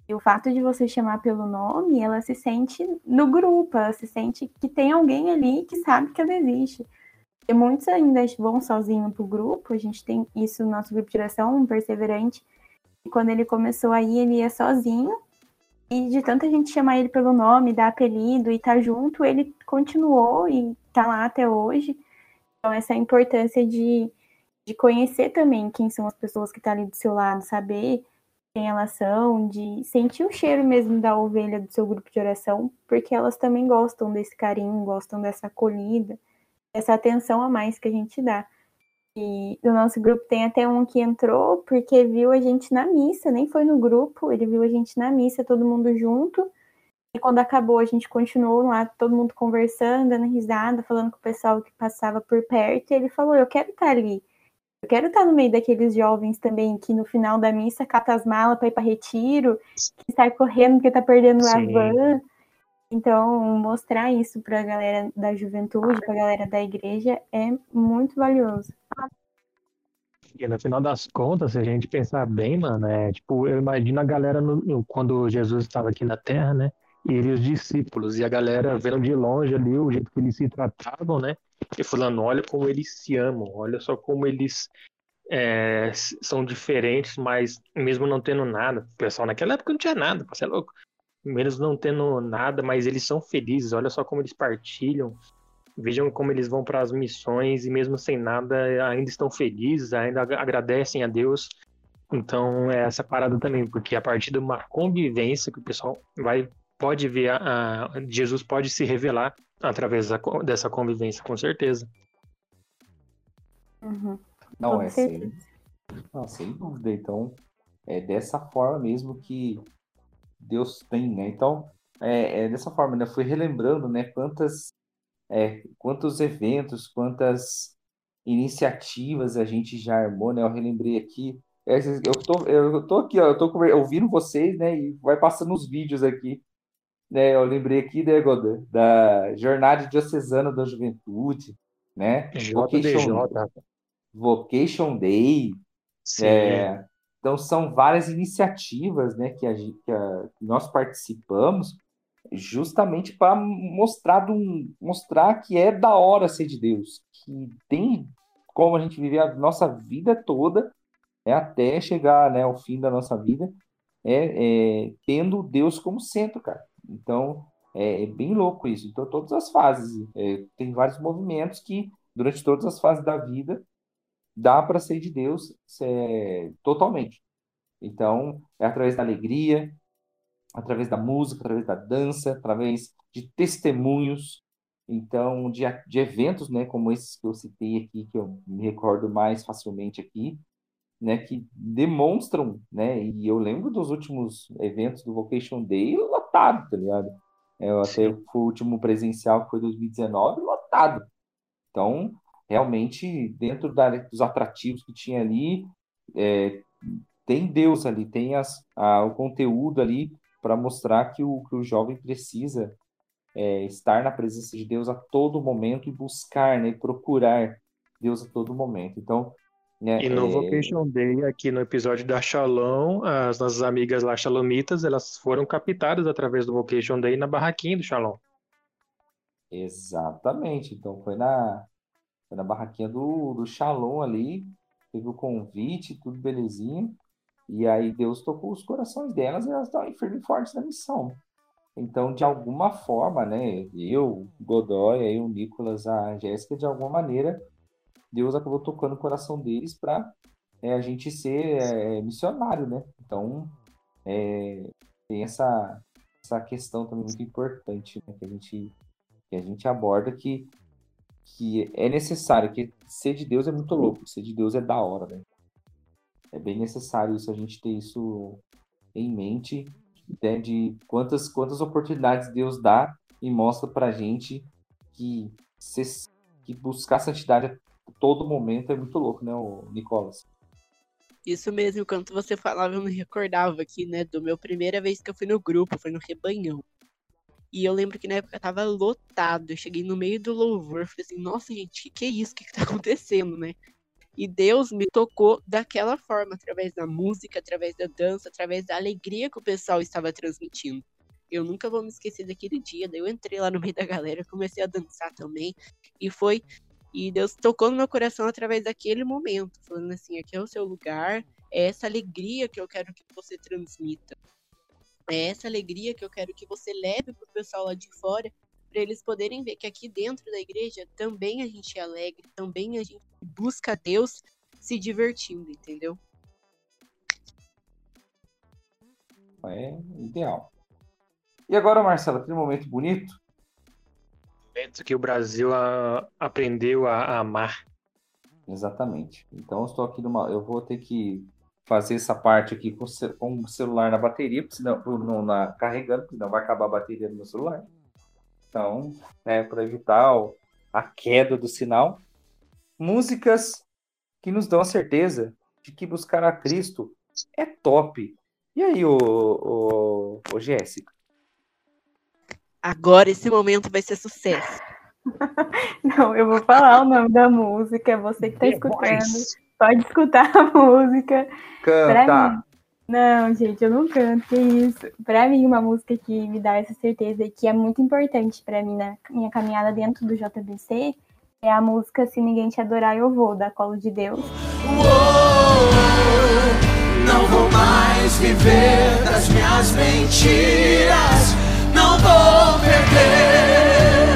[0.09, 4.07] E o fato de você chamar pelo nome, ela se sente no grupo, ela se
[4.07, 6.87] sente que tem alguém ali que sabe que ela existe.
[7.47, 11.11] E muitos ainda vão sozinhos para o grupo, a gente tem isso no nosso grupo
[11.11, 12.43] de oração, um perseverante,
[13.07, 15.17] quando ele começou aí, ele ia sozinho.
[15.89, 20.47] E de tanta gente chamar ele pelo nome, dar apelido e tá junto, ele continuou
[20.49, 21.97] e tá lá até hoje.
[22.59, 24.11] Então, essa importância de,
[24.65, 28.03] de conhecer também quem são as pessoas que estão tá ali do seu lado, saber
[28.53, 32.71] quem elas são, de sentir o cheiro mesmo da ovelha do seu grupo de oração,
[32.87, 36.19] porque elas também gostam desse carinho, gostam dessa acolhida,
[36.73, 38.45] dessa atenção a mais que a gente dá.
[39.19, 43.31] E do nosso grupo tem até um que entrou porque viu a gente na missa,
[43.31, 46.47] nem foi no grupo, ele viu a gente na missa, todo mundo junto.
[47.15, 51.21] E quando acabou, a gente continuou lá, todo mundo conversando, dando risada, falando com o
[51.21, 52.91] pessoal que passava por perto.
[52.91, 54.21] E ele falou: Eu quero estar ali.
[54.83, 58.23] Eu quero estar no meio daqueles jovens também que no final da missa cata as
[58.23, 59.59] malas para ir para retiro,
[60.05, 61.49] que sai correndo porque tá perdendo Sim.
[61.49, 62.21] a van.
[62.89, 68.15] Então, mostrar isso para a galera da juventude, para a galera da igreja, é muito
[68.15, 68.73] valioso.
[70.39, 73.99] E no final das contas, se a gente pensar bem, mano, é tipo, eu imagino
[73.99, 76.71] a galera no, quando Jesus estava aqui na Terra, né?
[77.09, 80.19] E ele e os discípulos, e a galera vendo de longe ali o jeito que
[80.19, 81.35] eles se tratavam, né?
[81.77, 84.69] E falando, olha como eles se amam, olha só como eles
[85.29, 90.25] é, são diferentes, mas mesmo não tendo nada, o pessoal naquela época não tinha nada,
[90.29, 90.71] você é louco.
[91.27, 95.15] Menos não tendo nada, mas eles são felizes, olha só como eles partilham,
[95.77, 100.23] Vejam como eles vão para as missões e mesmo sem nada ainda estão felizes, ainda
[100.23, 101.47] agradecem a Deus.
[102.11, 106.49] Então é essa parada também, porque a partir de uma convivência que o pessoal vai
[106.79, 111.87] pode ver a, a Jesus pode se revelar através da, dessa convivência, com certeza.
[113.79, 114.17] Uhum.
[114.59, 115.31] Não, é sem,
[116.11, 116.91] não, sem dúvida.
[116.91, 117.35] Então,
[117.85, 119.59] é dessa forma mesmo que
[120.39, 121.29] Deus tem, né?
[121.29, 121.69] Então,
[122.01, 123.05] é, é dessa forma, né?
[123.05, 124.05] Eu fui relembrando, né?
[124.05, 124.73] Quantas
[125.29, 127.75] é, quantos eventos, quantas
[128.25, 130.41] iniciativas a gente já armou, né?
[130.41, 131.39] Eu relembrei aqui.
[131.65, 134.77] É, eu tô, eu tô aqui, ó, eu tô ouvindo vocês, né?
[134.77, 136.41] E vai passando os vídeos aqui.
[137.09, 141.55] Né, eu lembrei aqui, né, Godan, da Jornada Diocesana da Juventude,
[141.95, 142.29] né?
[142.53, 143.29] Vocation,
[144.13, 145.51] Vocation Day.
[146.21, 146.83] É,
[147.27, 151.77] então, são várias iniciativas né, que, a, que, a, que nós participamos
[152.31, 154.25] justamente para mostrar,
[154.79, 158.07] mostrar que é da hora ser de Deus, que tem
[158.47, 160.71] como a gente viver a nossa vida toda,
[161.25, 163.51] é até chegar né, ao fim da nossa vida,
[164.05, 166.61] é, é tendo Deus como centro, cara.
[166.89, 168.87] Então é, é bem louco isso.
[168.87, 173.61] Então todas as fases, é, tem vários movimentos que durante todas as fases da vida
[174.37, 177.21] dá para ser de Deus é, totalmente.
[177.81, 179.73] Então é através da alegria,
[180.53, 184.43] através da música, através da dança, através de testemunhos,
[184.87, 189.09] então de, de eventos, né, como esses que eu citei aqui, que eu me recordo
[189.09, 190.39] mais facilmente aqui,
[191.01, 196.77] né, que demonstram, né, e eu lembro dos últimos eventos do Vocation Day lotado, tá
[196.77, 197.09] ligado?
[197.59, 201.03] Eu até foi o último presencial que foi 2019, lotado.
[201.71, 202.11] Então,
[202.49, 205.65] realmente, dentro da, dos atrativos que tinha ali,
[206.15, 206.61] é,
[207.25, 211.63] tem Deus ali, tem as, a, o conteúdo ali para mostrar que o, que o
[211.63, 212.73] jovem precisa
[213.35, 217.57] é, estar na presença de Deus a todo momento e buscar, né, procurar
[217.99, 218.99] Deus a todo momento.
[218.99, 219.33] Então,
[219.81, 220.29] né, e no é...
[220.29, 226.07] Vocation Day, aqui no episódio da Shalom, as nossas amigas lá shalomitas, elas foram captadas
[226.07, 228.15] através do Vocation Day na barraquinha do Shalom.
[229.51, 230.73] Exatamente.
[230.73, 231.65] Então foi na,
[232.27, 234.45] foi na barraquinha do, do Shalom ali,
[234.91, 236.89] teve o convite, tudo belezinha.
[237.49, 241.15] E aí Deus tocou os corações delas e elas estão firmes e fortes na missão.
[241.77, 247.39] Então, de alguma forma, né, eu, Godoy, aí o Nicolas, a Jéssica, de alguma maneira,
[248.11, 250.11] Deus acabou tocando o coração deles para
[250.61, 252.83] é, a gente ser é, missionário, né?
[252.99, 253.47] Então,
[254.03, 254.69] é,
[255.07, 255.79] tem essa,
[256.23, 258.71] essa questão também muito importante né, que, a gente,
[259.29, 260.49] que a gente aborda que,
[261.35, 264.79] que é necessário, que ser de Deus é muito louco, ser de Deus é da
[264.81, 265.21] hora, né?
[266.31, 268.37] é bem necessário isso, a gente ter isso
[268.95, 269.65] em mente,
[270.21, 274.43] né, de quantas, quantas oportunidades Deus dá e mostra pra gente
[274.93, 275.31] que,
[276.45, 279.31] que buscar santidade a todo momento é muito louco, né,
[279.71, 280.25] Nicolas?
[281.25, 285.09] Isso mesmo, quando você falava, eu me recordava aqui, né, do meu primeira vez que
[285.09, 286.63] eu fui no grupo, foi no Rebanhão.
[287.57, 289.49] E eu lembro que na época tava lotado.
[289.49, 292.33] Eu cheguei no meio do louvor, falei assim, nossa, gente, que, que é isso?
[292.33, 293.55] O que, que tá acontecendo, né?
[294.15, 299.27] E Deus me tocou daquela forma, através da música, através da dança, através da alegria
[299.27, 300.85] que o pessoal estava transmitindo.
[301.31, 302.87] Eu nunca vou me esquecer daquele dia.
[302.87, 305.55] Daí eu entrei lá no meio da galera, comecei a dançar também.
[305.99, 306.43] E foi.
[306.93, 310.63] E Deus tocou no meu coração através daquele momento, falando assim: aqui é o seu
[310.63, 314.15] lugar, é essa alegria que eu quero que você transmita.
[315.09, 318.31] É essa alegria que eu quero que você leve para o pessoal lá de fora
[318.69, 322.77] para eles poderem ver que aqui dentro da igreja também a gente é alegre, também
[322.77, 324.21] a gente busca Deus
[324.59, 325.97] se divertindo, entendeu?
[329.45, 330.51] É ideal.
[331.47, 333.17] E agora, Marcelo, aquele momento bonito?
[334.47, 337.63] Momento que o Brasil a, aprendeu a, a, amar.
[338.47, 339.25] Exatamente.
[339.31, 340.29] Então, eu estou aqui numa.
[340.29, 341.25] Eu vou ter que
[341.67, 342.85] fazer essa parte aqui com,
[343.19, 346.69] com o celular na bateria, porque senão, não, na, carregando, porque senão vai acabar a
[346.69, 347.63] bateria do meu celular.
[348.47, 348.95] Então,
[349.25, 350.35] né, para evitar o,
[350.71, 351.99] a queda do sinal,
[352.79, 353.65] músicas
[354.21, 356.91] que nos dão a certeza de que buscar a Cristo
[357.37, 358.15] é top.
[358.55, 360.93] E aí, o, o, o Jéssica?
[362.61, 364.61] Agora esse momento vai ser sucesso.
[365.83, 367.97] Não, eu vou falar o nome da música.
[367.97, 369.01] Você que tá escutando,
[369.57, 371.27] pode escutar a música.
[371.63, 372.29] Canta.
[372.29, 372.39] mim.
[372.87, 374.87] Não, gente, eu não canto, que isso.
[375.03, 378.63] Pra mim, uma música que me dá essa certeza e que é muito importante pra
[378.63, 380.95] mim na minha caminhada dentro do JBC
[381.41, 384.19] é a música Se Ninguém Te Adorar Eu Vou, da Colo de Deus.
[387.05, 391.35] Não vou mais viver das minhas mentiras.
[391.73, 394.07] Não vou perder.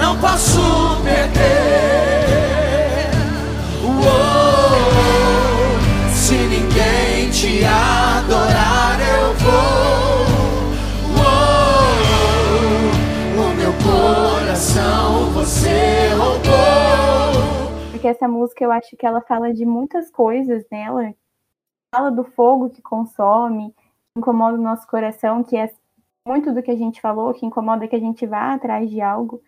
[0.00, 1.95] Não posso perder.
[7.46, 10.26] Te adorar, eu vou.
[11.14, 11.94] Uou,
[13.38, 17.92] o meu coração você roubou.
[17.92, 21.14] Porque essa música eu acho que ela fala de muitas coisas nela.
[21.94, 25.72] Fala do fogo que consome, que incomoda o nosso coração, que é
[26.26, 29.40] muito do que a gente falou, que incomoda que a gente vá atrás de algo.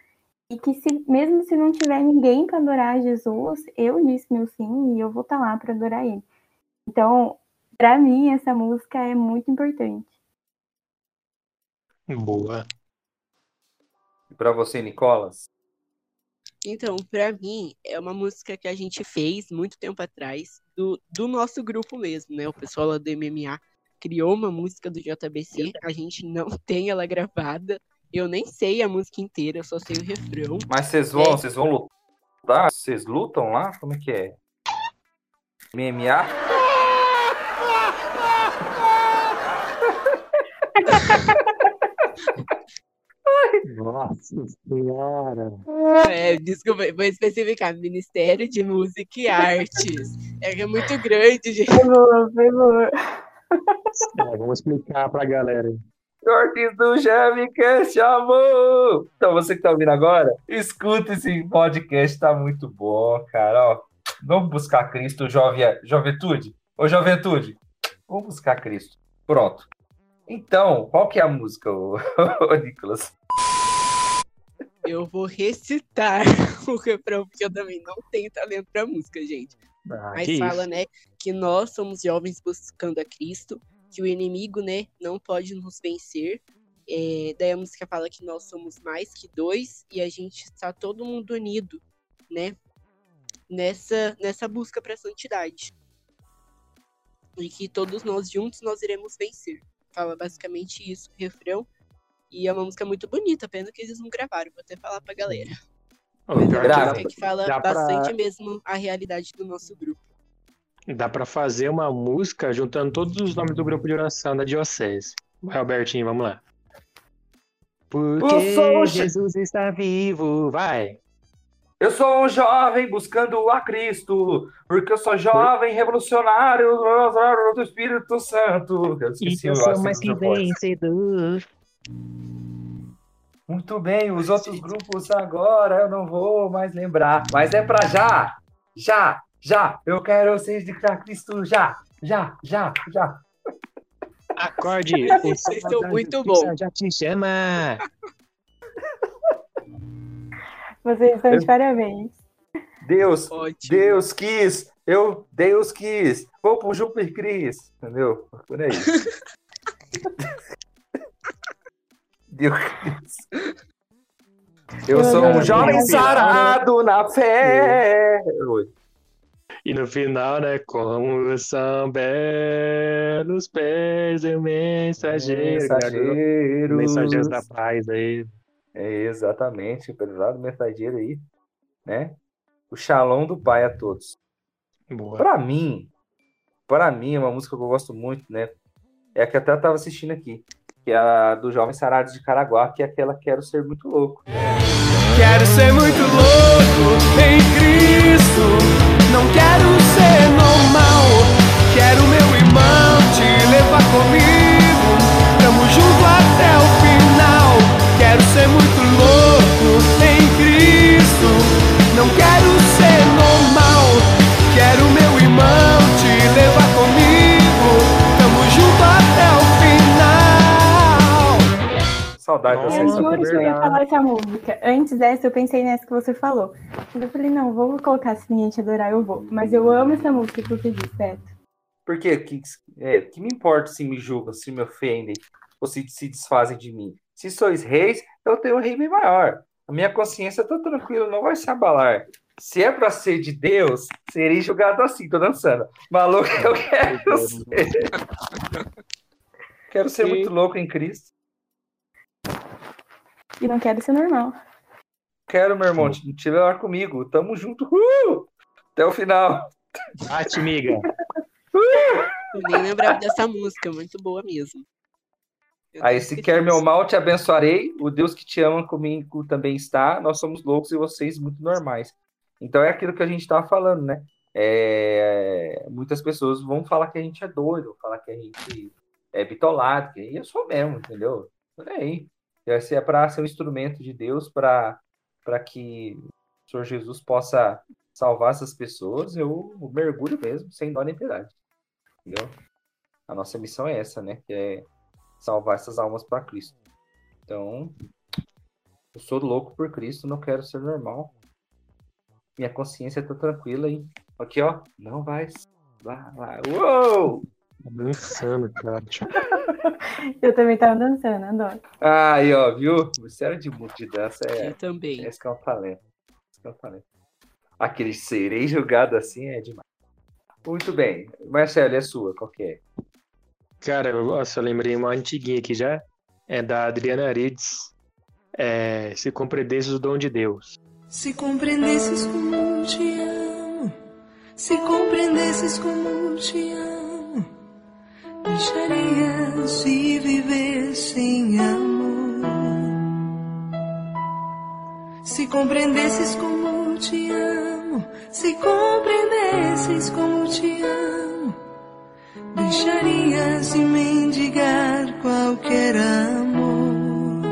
[0.48, 4.94] E que se, mesmo se não tiver ninguém para adorar Jesus, eu disse meu sim
[4.94, 6.22] e eu vou estar lá para adorar ele.
[6.86, 7.36] Então,
[7.78, 10.06] para mim, essa música é muito importante.
[12.08, 12.66] Boa.
[14.30, 15.48] E pra você, Nicolas?
[16.66, 21.28] Então, pra mim, é uma música que a gente fez muito tempo atrás, do, do
[21.28, 22.48] nosso grupo mesmo, né?
[22.48, 23.60] O pessoal lá do MMA
[24.00, 27.80] criou uma música do JBC, a gente não tem ela gravada,
[28.12, 30.58] eu nem sei a música inteira, eu só sei o refrão.
[30.68, 31.88] Mas vocês vão, vocês vão
[32.42, 32.72] lutar?
[32.72, 33.78] Vocês lutam lá?
[33.78, 34.36] Como é que é?
[35.72, 36.47] MMA?
[43.76, 45.52] Nossa senhora.
[46.10, 50.16] É, desculpa, vou especificar, Ministério de Música e Artes.
[50.42, 51.70] É que é muito grande, gente.
[51.70, 52.90] Foi boa, foi boa.
[54.20, 55.68] É, vamos explicar pra galera.
[56.24, 59.08] Cortes do Jamicast, amor!
[59.16, 63.70] Então, você que tá ouvindo agora, escuta esse podcast, tá muito bom, cara.
[63.70, 63.80] Ó,
[64.22, 66.54] vamos buscar Cristo, jovem, juventude?
[66.76, 67.56] Ô, juventude,
[68.06, 68.98] vamos buscar Cristo.
[69.26, 69.66] Pronto.
[70.28, 71.96] Então, qual que é a música, ô,
[72.50, 73.16] ô Nicolas?
[74.84, 76.22] Eu vou recitar
[76.68, 79.56] o refrão, porque eu também não tenho talento pra música, gente.
[79.90, 80.70] Ah, Mas fala, isso.
[80.70, 80.84] né,
[81.18, 83.60] que nós somos jovens buscando a Cristo,
[83.90, 86.42] que o inimigo, né, não pode nos vencer.
[86.88, 90.72] É, daí a música fala que nós somos mais que dois e a gente está
[90.72, 91.80] todo mundo unido,
[92.30, 92.54] né,
[93.48, 95.72] nessa, nessa busca para santidade.
[97.38, 99.62] E que todos nós juntos nós iremos vencer.
[99.90, 101.66] Fala basicamente isso, o refrão.
[102.30, 105.14] E é uma música muito bonita, pena que eles não gravaram, vou até falar pra
[105.14, 105.50] galera.
[106.26, 110.00] Mas é uma música que fala dá pra- bastante mesmo a realidade do nosso grupo.
[110.86, 115.14] dá pra fazer uma música juntando todos os nomes do grupo de oração da Diocese.
[115.42, 116.42] Vai, Albertinho, vamos lá.
[117.88, 120.98] Porque Jesus está vivo, vai.
[121.80, 126.76] Eu sou um jovem buscando a Cristo, porque eu sou jovem revolucionário
[127.54, 128.98] do Espírito Santo.
[129.00, 131.40] Eu esqueci eu o sou mais que vencedor.
[133.46, 138.36] Muito bem, os outros grupos agora eu não vou mais lembrar, mas é pra já,
[138.76, 139.80] já, já.
[139.86, 143.20] Eu quero ser de Cristo já, já, já, já.
[144.36, 146.56] Acorde, Vocês estão muito bom.
[146.56, 147.78] já te chama.
[150.96, 152.10] Vocês estão de Eu- parabéns.
[152.86, 153.58] Deus, Ótimo.
[153.70, 158.26] Deus quis, eu, Deus quis, vou pro Júpiter Cris, entendeu?
[158.46, 158.70] Por aí.
[162.30, 163.16] Deus quis.
[164.88, 168.22] Eu Eu sou um jovem sarado na fé.
[169.64, 170.58] E no final, né?
[170.66, 175.60] Como são belos pés do mensageiro.
[175.62, 176.76] Mensageiros.
[176.76, 178.24] Mensageiros da paz aí.
[178.78, 181.18] É exatamente, pesado mensageiro aí,
[181.84, 182.14] né?
[182.70, 184.16] O Shalom do Pai a todos.
[184.88, 185.16] Boa.
[185.16, 185.88] Pra mim,
[186.64, 188.48] pra mim, é uma música que eu gosto muito, né?
[189.16, 190.44] É a que até eu tava assistindo aqui,
[190.84, 194.22] que é a do Jovem Sarado de Caraguá, que é aquela Quero Ser Muito Louco.
[194.24, 198.46] Quero ser muito louco em Cristo.
[199.12, 201.02] Não quero ser normal.
[201.74, 204.37] Quero meu irmão te levar comigo.
[208.38, 211.30] Ser muito louco em Cristo.
[211.96, 213.82] Não quero ser normal.
[214.54, 217.70] Quero meu irmão te levar comigo.
[218.18, 220.18] Tamo junto até o final.
[222.18, 224.60] Saudade dessa Eu Nossa, juro que eu ia falar essa música.
[224.62, 226.54] Antes dessa, eu pensei nessa que você falou.
[226.94, 229.26] Eu falei, não, vou colocar se ninguém te adorar, eu vou.
[229.30, 231.22] Mas eu amo essa música que você disse, Beto.
[231.84, 232.40] Porque que,
[232.78, 235.14] é, que me importa se me julgam, se me ofendem,
[235.60, 236.94] ou se se desfazem de mim?
[237.18, 239.42] Se sois reis, eu tenho um rei bem maior.
[239.66, 242.06] A minha consciência está tranquila, não vai se abalar.
[242.38, 245.66] Se é para ser de Deus, serei julgado assim, tô dançando.
[245.90, 247.90] Maluco, eu quero ser.
[249.68, 251.10] Quero ser muito louco em Cristo.
[253.40, 254.32] E não quero ser normal.
[255.28, 257.04] Quero, meu irmão, te, te levar comigo.
[257.10, 257.64] Tamo junto.
[257.64, 258.28] Uh!
[258.74, 259.50] Até o final.
[260.06, 260.80] Bate, miga.
[261.52, 264.64] Eu nem lembrava dessa música, muito boa mesmo.
[265.78, 267.74] Eu Aí, se esqueci quer meu mal, te abençoarei.
[267.80, 270.00] O Deus que te ama comigo também está.
[270.00, 271.94] Nós somos loucos e vocês muito normais.
[272.40, 274.04] Então é aquilo que a gente estava falando, né?
[274.34, 278.72] É, Muitas pessoas vão falar que a gente é doido, falar que a gente
[279.12, 281.28] é bitolado, que eu sou mesmo, entendeu?
[281.56, 282.06] Por aí.
[282.60, 284.78] Se é para ser um instrumento de Deus para
[285.24, 285.94] para que
[286.46, 287.60] o Senhor Jesus possa
[287.92, 291.34] salvar essas pessoas, eu mergulho mesmo, sem dó nem piedade.
[292.00, 292.30] Entendeu?
[293.06, 294.22] A nossa missão é essa, né?
[294.26, 294.64] Que é
[295.20, 296.56] salvar essas almas para Cristo.
[297.24, 297.72] Então,
[298.94, 301.14] eu sou louco por Cristo, não quero ser normal.
[302.38, 303.84] Minha consciência tá tranquila e
[304.18, 305.28] aqui, ó, não vai
[305.82, 306.40] lá, lá.
[306.48, 307.22] Uou!
[307.60, 308.84] Dançando, cara.
[310.22, 311.60] Eu também tava dançando, adoro.
[311.80, 312.90] Aí, ó, viu?
[313.00, 315.04] Você era de muito de dança, é, Eu também.
[315.04, 315.82] esse que é um talento.
[316.30, 316.86] Esse que é um talento.
[317.58, 319.66] Aquele serei julgado assim é demais.
[320.46, 321.10] Muito bem.
[321.26, 322.60] Marcelo, é sua, qual que é?
[323.60, 325.82] Cara, nossa, eu lembrei uma antiguinha aqui já.
[326.26, 327.74] É da Adriana Arides.
[328.36, 330.58] É, se compreendesse o dom de Deus.
[330.88, 333.72] Se compreendesses como te amo,
[334.34, 337.26] se compreendesses como te amo,
[338.24, 341.88] deixarias de viver sem amor.
[345.04, 351.07] Se compreendesses como te amo, se compreendesses como te amo,
[352.38, 357.22] deixarias de mendigar qualquer amor.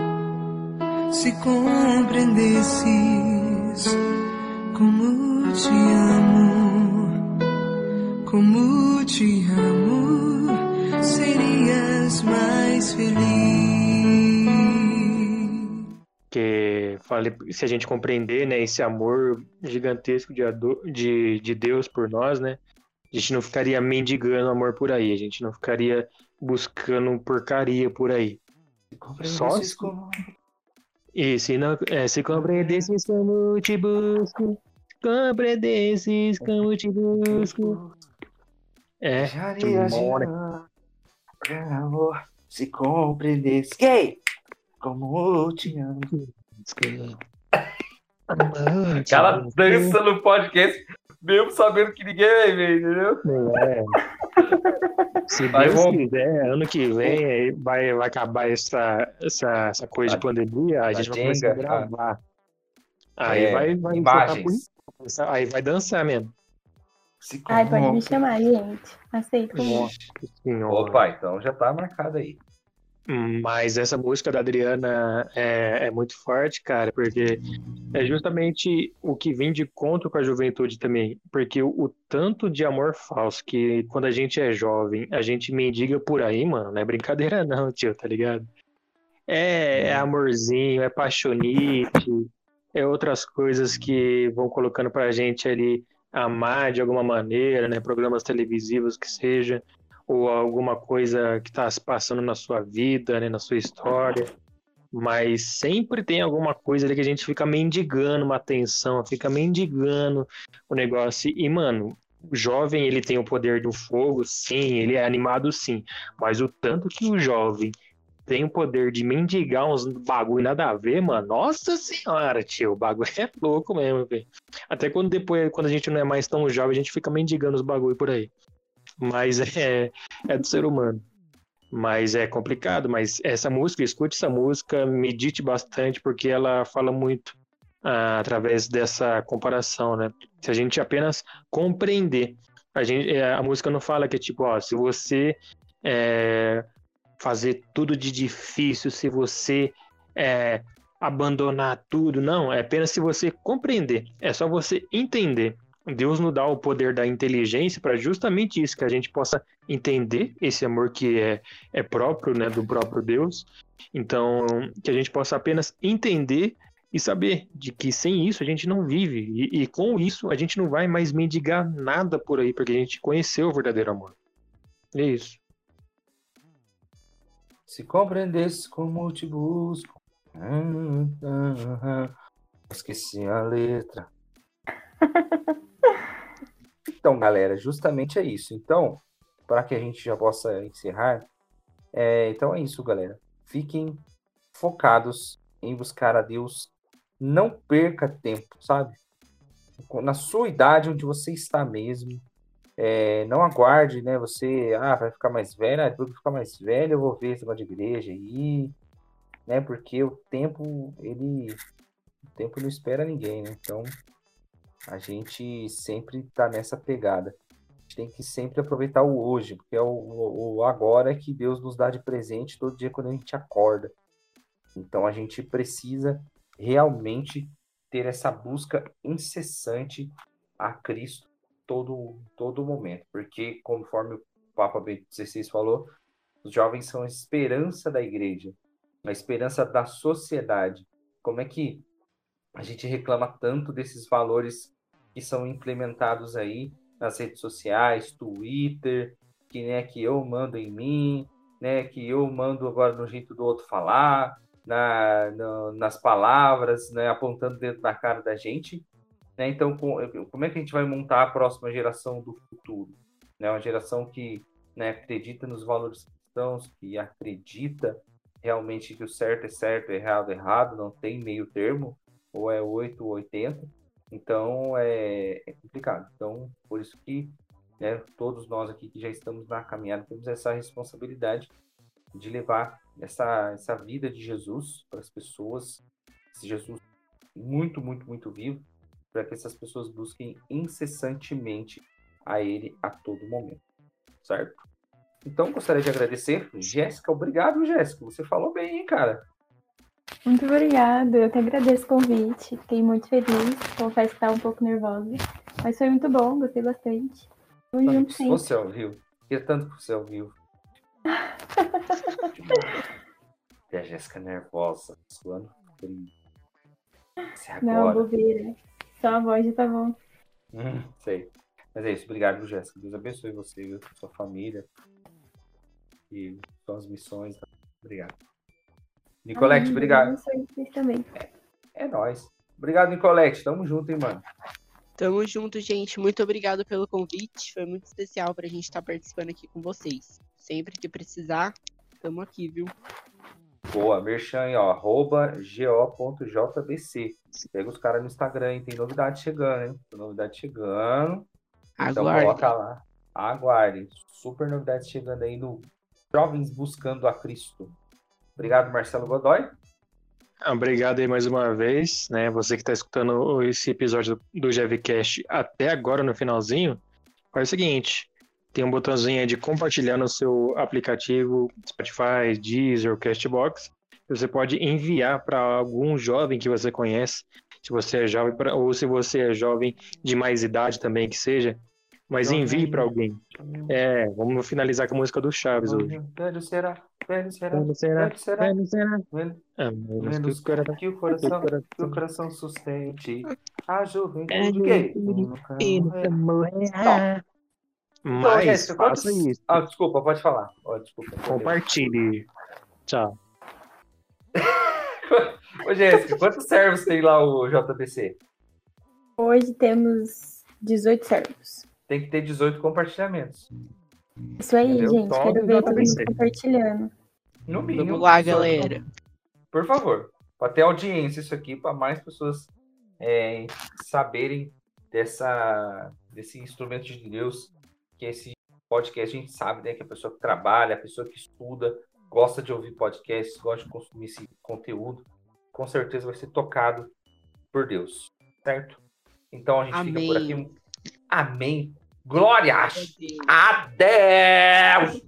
[1.12, 3.96] Se compreendesses
[4.74, 7.08] como te amo,
[8.26, 10.48] como te amo,
[11.02, 13.26] serias mais feliz.
[16.30, 20.42] Que fale, se a gente compreender, né, esse amor gigantesco de,
[20.92, 22.58] de, de Deus por nós, né?
[23.16, 26.06] A gente não ficaria mendigando amor por aí, a gente não ficaria
[26.38, 28.38] buscando porcaria por aí.
[29.24, 30.10] Só se- como-
[31.14, 34.60] E se não é, se compreendesses como te busco,
[35.02, 37.94] compreendesses como te busco.
[39.00, 40.66] É, de demora.
[41.70, 43.70] amor, se compreendesse.
[43.80, 44.18] Gay!
[44.78, 46.00] Como te amo.
[49.10, 50.84] Ela dança no podcast,
[51.26, 53.20] mesmo sabendo que ninguém vai ver, entendeu?
[53.58, 53.84] É.
[55.28, 55.96] Se Vai, Deus vamos.
[55.96, 60.82] quiser, ano que vem aí vai, vai acabar essa, essa, essa coisa A- de pandemia,
[60.82, 62.20] a a gente vai começar a gravar.
[63.16, 64.68] Aí É, vai, vai imagens.
[64.98, 66.32] por- Aí vai dançar mesmo.
[67.48, 68.96] Ai, pode me chamar, gente.
[69.12, 69.56] Aceito.
[69.56, 69.94] Nossa
[70.42, 70.74] senhora.
[70.74, 72.38] Opa, então já tá marcado aí.
[73.40, 77.40] Mas essa música da Adriana é, é muito forte, cara, porque
[77.94, 81.20] é justamente o que vem de contra com a juventude também.
[81.30, 85.52] Porque o, o tanto de amor falso que quando a gente é jovem, a gente
[85.52, 88.46] mendiga por aí, mano, não é brincadeira não, tio, tá ligado?
[89.26, 92.10] É, é amorzinho, é paixonite,
[92.74, 97.78] é outras coisas que vão colocando pra gente ali amar de alguma maneira, né?
[97.78, 99.62] Programas televisivos que seja
[100.06, 104.26] ou alguma coisa que está se passando na sua vida, né, na sua história.
[104.92, 110.26] Mas sempre tem alguma coisa ali que a gente fica mendigando uma atenção, fica mendigando
[110.68, 111.30] o negócio.
[111.34, 111.96] E, mano,
[112.30, 115.84] o jovem, ele tem o poder do fogo, sim, ele é animado, sim.
[116.20, 117.72] Mas o tanto que o jovem
[118.24, 121.26] tem o poder de mendigar uns bagulho nada a ver, mano.
[121.28, 124.26] Nossa senhora, tio, o bagulho é louco mesmo, velho.
[124.68, 127.56] Até quando depois, quando a gente não é mais tão jovem, a gente fica mendigando
[127.56, 128.30] os bagulho por aí.
[128.98, 129.90] Mas é,
[130.28, 131.02] é do ser humano.
[131.70, 132.88] Mas é complicado.
[132.88, 137.32] Mas essa música, escute essa música, medite bastante, porque ela fala muito
[137.82, 140.10] ah, através dessa comparação, né?
[140.40, 142.36] Se a gente apenas compreender,
[142.74, 145.36] a, gente, é, a música não fala que é tipo, ó, se você
[145.84, 146.64] é,
[147.20, 149.72] fazer tudo de difícil, se você
[150.14, 150.62] é,
[151.00, 155.56] abandonar tudo, não, é apenas se você compreender, é só você entender.
[155.94, 160.34] Deus nos dá o poder da inteligência para justamente isso, que a gente possa entender
[160.40, 161.40] esse amor que é,
[161.72, 163.46] é próprio, né, do próprio Deus.
[163.94, 164.46] Então,
[164.82, 166.56] que a gente possa apenas entender
[166.92, 169.20] e saber de que sem isso a gente não vive.
[169.20, 172.76] E, e com isso a gente não vai mais mendigar nada por aí, porque a
[172.76, 174.16] gente conheceu o verdadeiro amor.
[174.94, 175.38] É isso.
[177.64, 180.00] Se compreendesse como te busco.
[180.34, 182.08] Hum, hum, hum.
[182.70, 184.08] Esqueci a letra.
[187.06, 188.52] Então, galera, justamente é isso.
[188.52, 189.00] Então,
[189.46, 191.24] para que a gente já possa encerrar,
[191.94, 193.16] é, então é isso, galera.
[193.44, 193.96] Fiquem
[194.52, 196.68] focados em buscar a Deus.
[197.20, 198.92] Não perca tempo, sabe?
[200.02, 202.20] Na sua idade, onde você está mesmo.
[202.76, 204.18] É, não aguarde, né?
[204.18, 207.36] Você, ah, vai ficar mais velho, ah, depois que ficar mais velho, eu vou ver
[207.36, 208.68] esse de igreja aí,
[209.46, 209.60] né?
[209.60, 211.54] Porque o tempo, ele.
[212.24, 213.56] O tempo não espera ninguém, né?
[213.60, 213.84] Então,
[214.88, 217.34] a gente sempre tá nessa pegada.
[217.50, 221.32] A gente tem que sempre aproveitar o hoje, porque é o, o, o agora que
[221.32, 223.92] Deus nos dá de presente todo dia quando a gente acorda.
[224.76, 226.20] Então, a gente precisa
[226.58, 227.48] realmente
[227.90, 230.10] ter essa busca incessante
[230.58, 231.28] a Cristo
[231.66, 234.22] todo todo momento, porque conforme o
[234.54, 235.88] Papa Bento XVI falou,
[236.44, 238.52] os jovens são a esperança da igreja,
[239.04, 240.86] a esperança da sociedade.
[241.22, 241.84] Como é que
[242.54, 244.75] a gente reclama tanto desses valores
[245.16, 249.16] que são implementados aí nas redes sociais, Twitter,
[249.48, 251.26] que né, que eu mando em mim,
[251.58, 254.36] né, que eu mando agora no jeito do outro falar,
[254.66, 258.84] na, na, nas palavras, né, apontando dentro da cara da gente.
[259.38, 259.48] Né?
[259.48, 259.96] Então, com,
[260.30, 262.90] como é que a gente vai montar a próxima geração do futuro?
[263.40, 263.48] Né?
[263.50, 264.44] Uma geração que
[264.76, 267.98] né, acredita nos valores cristãos, que acredita
[268.42, 271.96] realmente que o certo é certo, errado é errado, não tem meio termo,
[272.34, 273.66] ou é 8 ou 80.
[274.10, 276.08] Então, é, é complicado.
[276.14, 277.30] Então, por isso que
[277.80, 281.48] né, todos nós aqui que já estamos na caminhada temos essa responsabilidade
[282.14, 285.84] de levar essa, essa vida de Jesus para as pessoas,
[286.34, 286.80] esse Jesus
[287.34, 288.64] muito, muito, muito vivo,
[289.12, 291.82] para que essas pessoas busquem incessantemente
[292.24, 293.60] a Ele a todo momento,
[294.22, 294.66] certo?
[295.24, 296.48] Então, gostaria de agradecer.
[296.54, 298.04] Jéssica, obrigado, Jéssica.
[298.04, 299.22] Você falou bem, hein, cara?
[300.24, 301.18] Muito obrigada.
[301.18, 302.56] Eu que agradeço o convite.
[302.56, 303.54] Fiquei muito feliz.
[303.76, 305.12] Confesso que estava um pouco nervosa.
[305.62, 307.28] Mas foi muito bom, gostei bastante.
[307.70, 308.54] Tamo junto sempre.
[308.54, 308.96] ao vivo.
[309.28, 310.32] Queria tanto que ao vivo.
[313.72, 316.06] e a Jéssica nervosa, suando frio.
[317.16, 318.54] É Não, bobeira.
[319.00, 319.94] Só a voz já tá bom.
[320.52, 321.30] Hum, sei.
[321.74, 322.04] Mas é isso.
[322.04, 322.80] Obrigado, Jéssica.
[322.80, 323.80] Deus abençoe você, viu?
[323.94, 324.64] sua família
[326.10, 327.38] e suas missões.
[327.82, 328.14] Obrigado.
[329.26, 329.72] Nicolete, Amém.
[329.72, 330.22] obrigado.
[330.72, 331.04] Também.
[331.74, 332.28] É nóis.
[332.56, 333.42] Obrigado, Nicolete.
[333.44, 334.22] Tamo junto, hein, mano.
[334.96, 336.00] Tamo junto, gente.
[336.00, 337.52] Muito obrigado pelo convite.
[337.52, 340.20] Foi muito especial pra gente estar participando aqui com vocês.
[340.36, 341.52] Sempre que precisar,
[342.00, 342.66] tamo aqui, viu?
[343.72, 347.10] Boa, merchan aí, ó, arroba go.jbc.
[347.52, 348.64] Pega os caras no Instagram, hein?
[348.64, 349.80] Tem novidade chegando, hein?
[349.90, 351.26] Tem novidade chegando.
[351.74, 352.24] Então Aguarde.
[352.24, 352.82] coloca lá.
[353.14, 353.88] Aguarde.
[354.08, 355.60] Super novidade chegando aí no
[356.14, 357.70] Jovens Buscando a Cristo.
[358.36, 359.48] Obrigado, Marcelo Godoy.
[360.38, 362.30] Ah, Obrigado aí mais uma vez, né?
[362.30, 366.80] Você que está escutando esse episódio do, GVCast até agora no finalzinho,
[367.32, 368.10] faz o seguinte:
[368.52, 373.70] tem um botãozinho de compartilhar no seu aplicativo Spotify, Deezer, Castbox.
[374.08, 377.24] Você pode enviar para algum jovem que você conhece,
[377.62, 379.74] se você é jovem, ou se você é jovem
[380.04, 381.58] de mais idade também que seja,
[382.08, 383.18] mas envie para alguém.
[383.68, 386.00] É, vamos finalizar com a música do Chaves hoje.
[386.16, 389.00] Velho será, velho será, Velho será, velho será, velho será.
[389.12, 392.30] velho, Ah, menos menos que o coração- que o coração, que o que o coração
[392.30, 393.22] sustente
[393.66, 394.92] a juventude gay.
[394.94, 396.50] Nunca morrer.
[396.52, 397.22] Então,
[398.04, 399.42] Mas faça isso.
[399.48, 400.50] Ah, desculpa, pode falar.
[400.80, 401.10] Desculpa.
[401.26, 402.24] Compartilhe.
[402.86, 403.18] Tchau.
[405.68, 408.16] Ô, Jéssica, quantos servos tem lá o JBC?
[409.16, 411.66] Hoje temos 18 servos.
[411.86, 413.48] Tem que ter 18 compartilhamentos.
[414.38, 414.90] Isso aí, Entendeu?
[414.90, 415.08] gente.
[415.08, 416.90] Só Quero do ver todo mundo compartilhando.
[417.46, 417.86] No mínimo.
[417.86, 418.84] Vamos lá, galera.
[419.50, 422.46] Por favor, para ter audiência isso aqui, para mais pessoas
[422.98, 423.46] é,
[423.84, 424.52] saberem
[424.90, 427.52] dessa, desse instrumento de Deus,
[427.96, 428.32] que é esse
[428.68, 429.74] podcast, a gente sabe, né?
[429.74, 431.78] Que a pessoa que trabalha, a pessoa que estuda,
[432.10, 435.04] gosta de ouvir podcasts, gosta de consumir esse conteúdo,
[435.52, 436.90] com certeza vai ser tocado
[437.52, 438.10] por Deus,
[438.42, 438.80] certo?
[439.32, 440.32] Então a gente fica por Amém.
[440.32, 440.54] aqui.
[441.08, 441.74] Amém.
[442.04, 442.96] Glórias
[443.28, 445.02] a Deus!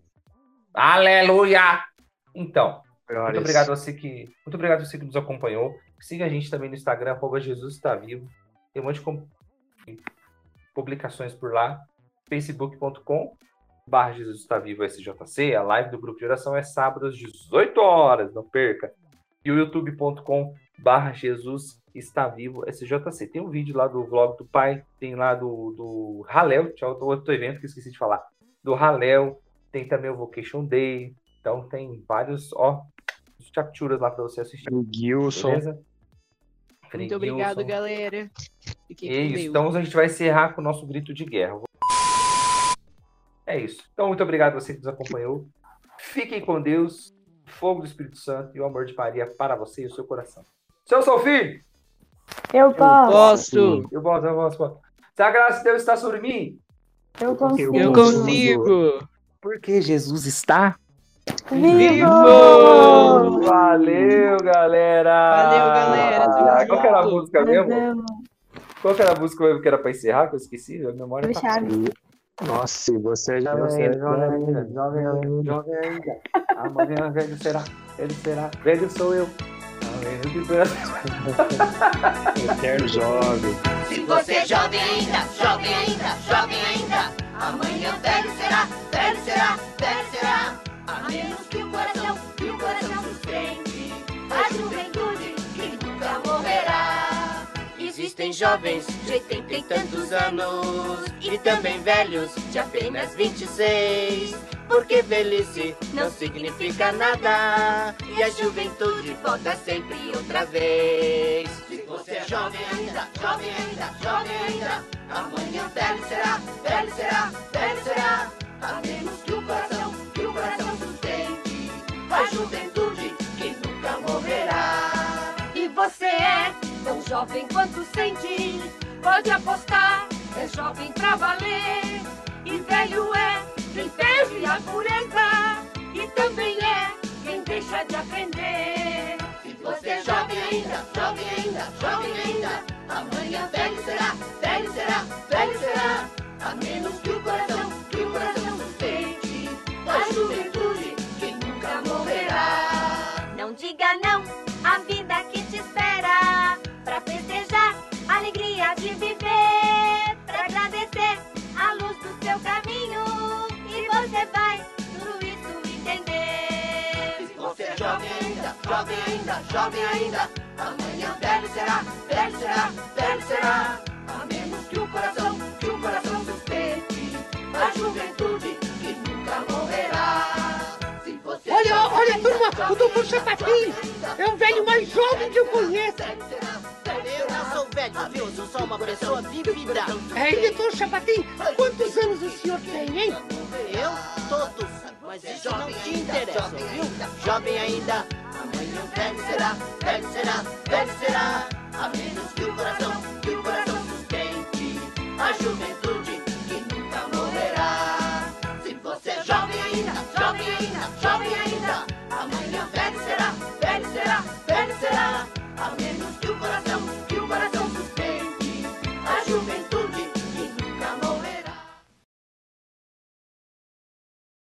[0.75, 1.85] Aleluia!
[2.35, 5.75] Então, muito obrigado a você que, muito obrigado a você que nos acompanhou.
[6.01, 8.29] Siga a gente também no Instagram, arroba Jesus está vivo.
[8.73, 9.27] Tem um monte de com-
[10.75, 11.81] publicações por lá.
[12.29, 13.37] facebook.com
[13.87, 15.55] barra Jesus está vivo SJC.
[15.55, 18.93] A live do grupo de oração é sábado às 18 horas, não perca.
[19.45, 23.27] E o youtube.com barra Jesus está vivo SJC.
[23.27, 27.07] Tem um vídeo lá do vlog do pai, tem lá do, do Halel, tinha outro,
[27.07, 28.25] outro evento que eu esqueci de falar.
[28.62, 32.83] Do Halel, tem também o Vocation Day, Então tem vários, ó,
[33.51, 34.73] capturas lá para você assistir.
[34.73, 35.51] O Gilson.
[35.51, 35.83] Beleza?
[36.95, 38.31] Muito obrigado, galera.
[38.87, 39.35] Fiquem É com isso.
[39.35, 39.47] Deus.
[39.47, 41.61] Então a gente vai encerrar com o nosso grito de guerra.
[43.47, 43.83] É isso.
[43.93, 45.49] Então, muito obrigado a você que nos acompanhou.
[45.99, 47.15] Fiquem com Deus,
[47.47, 50.45] fogo do Espírito Santo e o amor de Maria para você e o seu coração.
[50.85, 51.62] Seu sou filho!
[52.53, 53.13] Eu posso.
[53.13, 53.89] Posso!
[53.93, 54.77] Eu posso, eu posso, posso.
[55.15, 56.59] Se a graça de Deus está sobre mim,
[57.21, 57.77] Eu consigo.
[57.77, 59.09] Eu consigo!
[59.41, 60.77] porque Jesus está.
[61.51, 62.09] Vivo!
[63.43, 65.37] Valeu, galera!
[65.37, 66.25] Valeu, galera.
[66.25, 67.73] Ah, Qual que era a música mesmo?
[67.73, 68.05] Arrasamos.
[68.81, 70.29] Qual que era a música mesmo que era pra encerrar?
[70.29, 71.91] Que eu esqueci, a memória tá Chaves.
[72.47, 76.17] Nossa, e você já Você é jovem ainda, jovem ainda, jovem ainda.
[76.57, 77.65] Amanhã velho será,
[77.97, 79.29] velho será, velho sou eu.
[82.37, 83.57] Eterno jovem.
[83.89, 90.11] Se você é jovem ainda, jovem ainda, jovem ainda, amanhã velho será, velho será, velho
[90.11, 90.55] será.
[90.87, 93.93] A menos que o coração, que o coração sustente
[94.31, 97.47] a juventude que nunca morrerá.
[97.79, 104.37] Existem jovens de 80 e tantos anos e também velhos de apenas 26.
[104.69, 111.49] Porque velhice não significa nada e a juventude volta sempre outra vez.
[111.69, 117.82] Se você é jovem ainda, jovem ainda, jovem ainda, amanhã velho será, velho será, velho
[117.82, 118.31] será.
[118.61, 121.49] A menos que o coração, que o coração sustente
[122.11, 124.90] a juventude que nunca morrerá.
[125.55, 126.55] E você é
[126.85, 128.61] tão jovem quanto sente,
[129.03, 132.01] pode apostar, é jovem pra valer.
[132.45, 133.48] E velho é
[133.79, 135.63] quem perde a pureza,
[135.95, 136.93] e também é
[137.23, 139.17] quem deixa de aprender.
[139.63, 146.09] Você é jovem ainda, jovem ainda, jovem ainda, amanhã velho será, velho será, velho será.
[146.41, 147.08] A menos que
[168.69, 173.81] jovem ainda, jovem ainda, amanhã velho será, velho será, velho será.
[174.09, 177.16] A menos que o coração, que o coração sustente
[177.55, 180.69] a juventude que nunca morrerá.
[181.03, 185.39] Se você é Olha, olha, turma, o doutor ainda, é o velho mais jovem que
[185.39, 186.03] eu conheço.
[187.19, 188.27] Eu não sou velho, viu?
[188.27, 189.85] Eu sou uma pessoa vivida.
[190.15, 191.24] Ei, doutor Sapatinho,
[191.57, 193.15] quantos anos o senhor tem, hein?
[193.73, 194.88] Eu, todos.
[195.09, 196.85] Mas isso não te interessa, viu?
[197.25, 198.07] Jovem ainda.
[198.43, 201.49] Amanhã velho será, velho será, velho será.
[201.73, 204.79] A menos que o coração, que o coração sustente
[205.19, 205.58] a juventude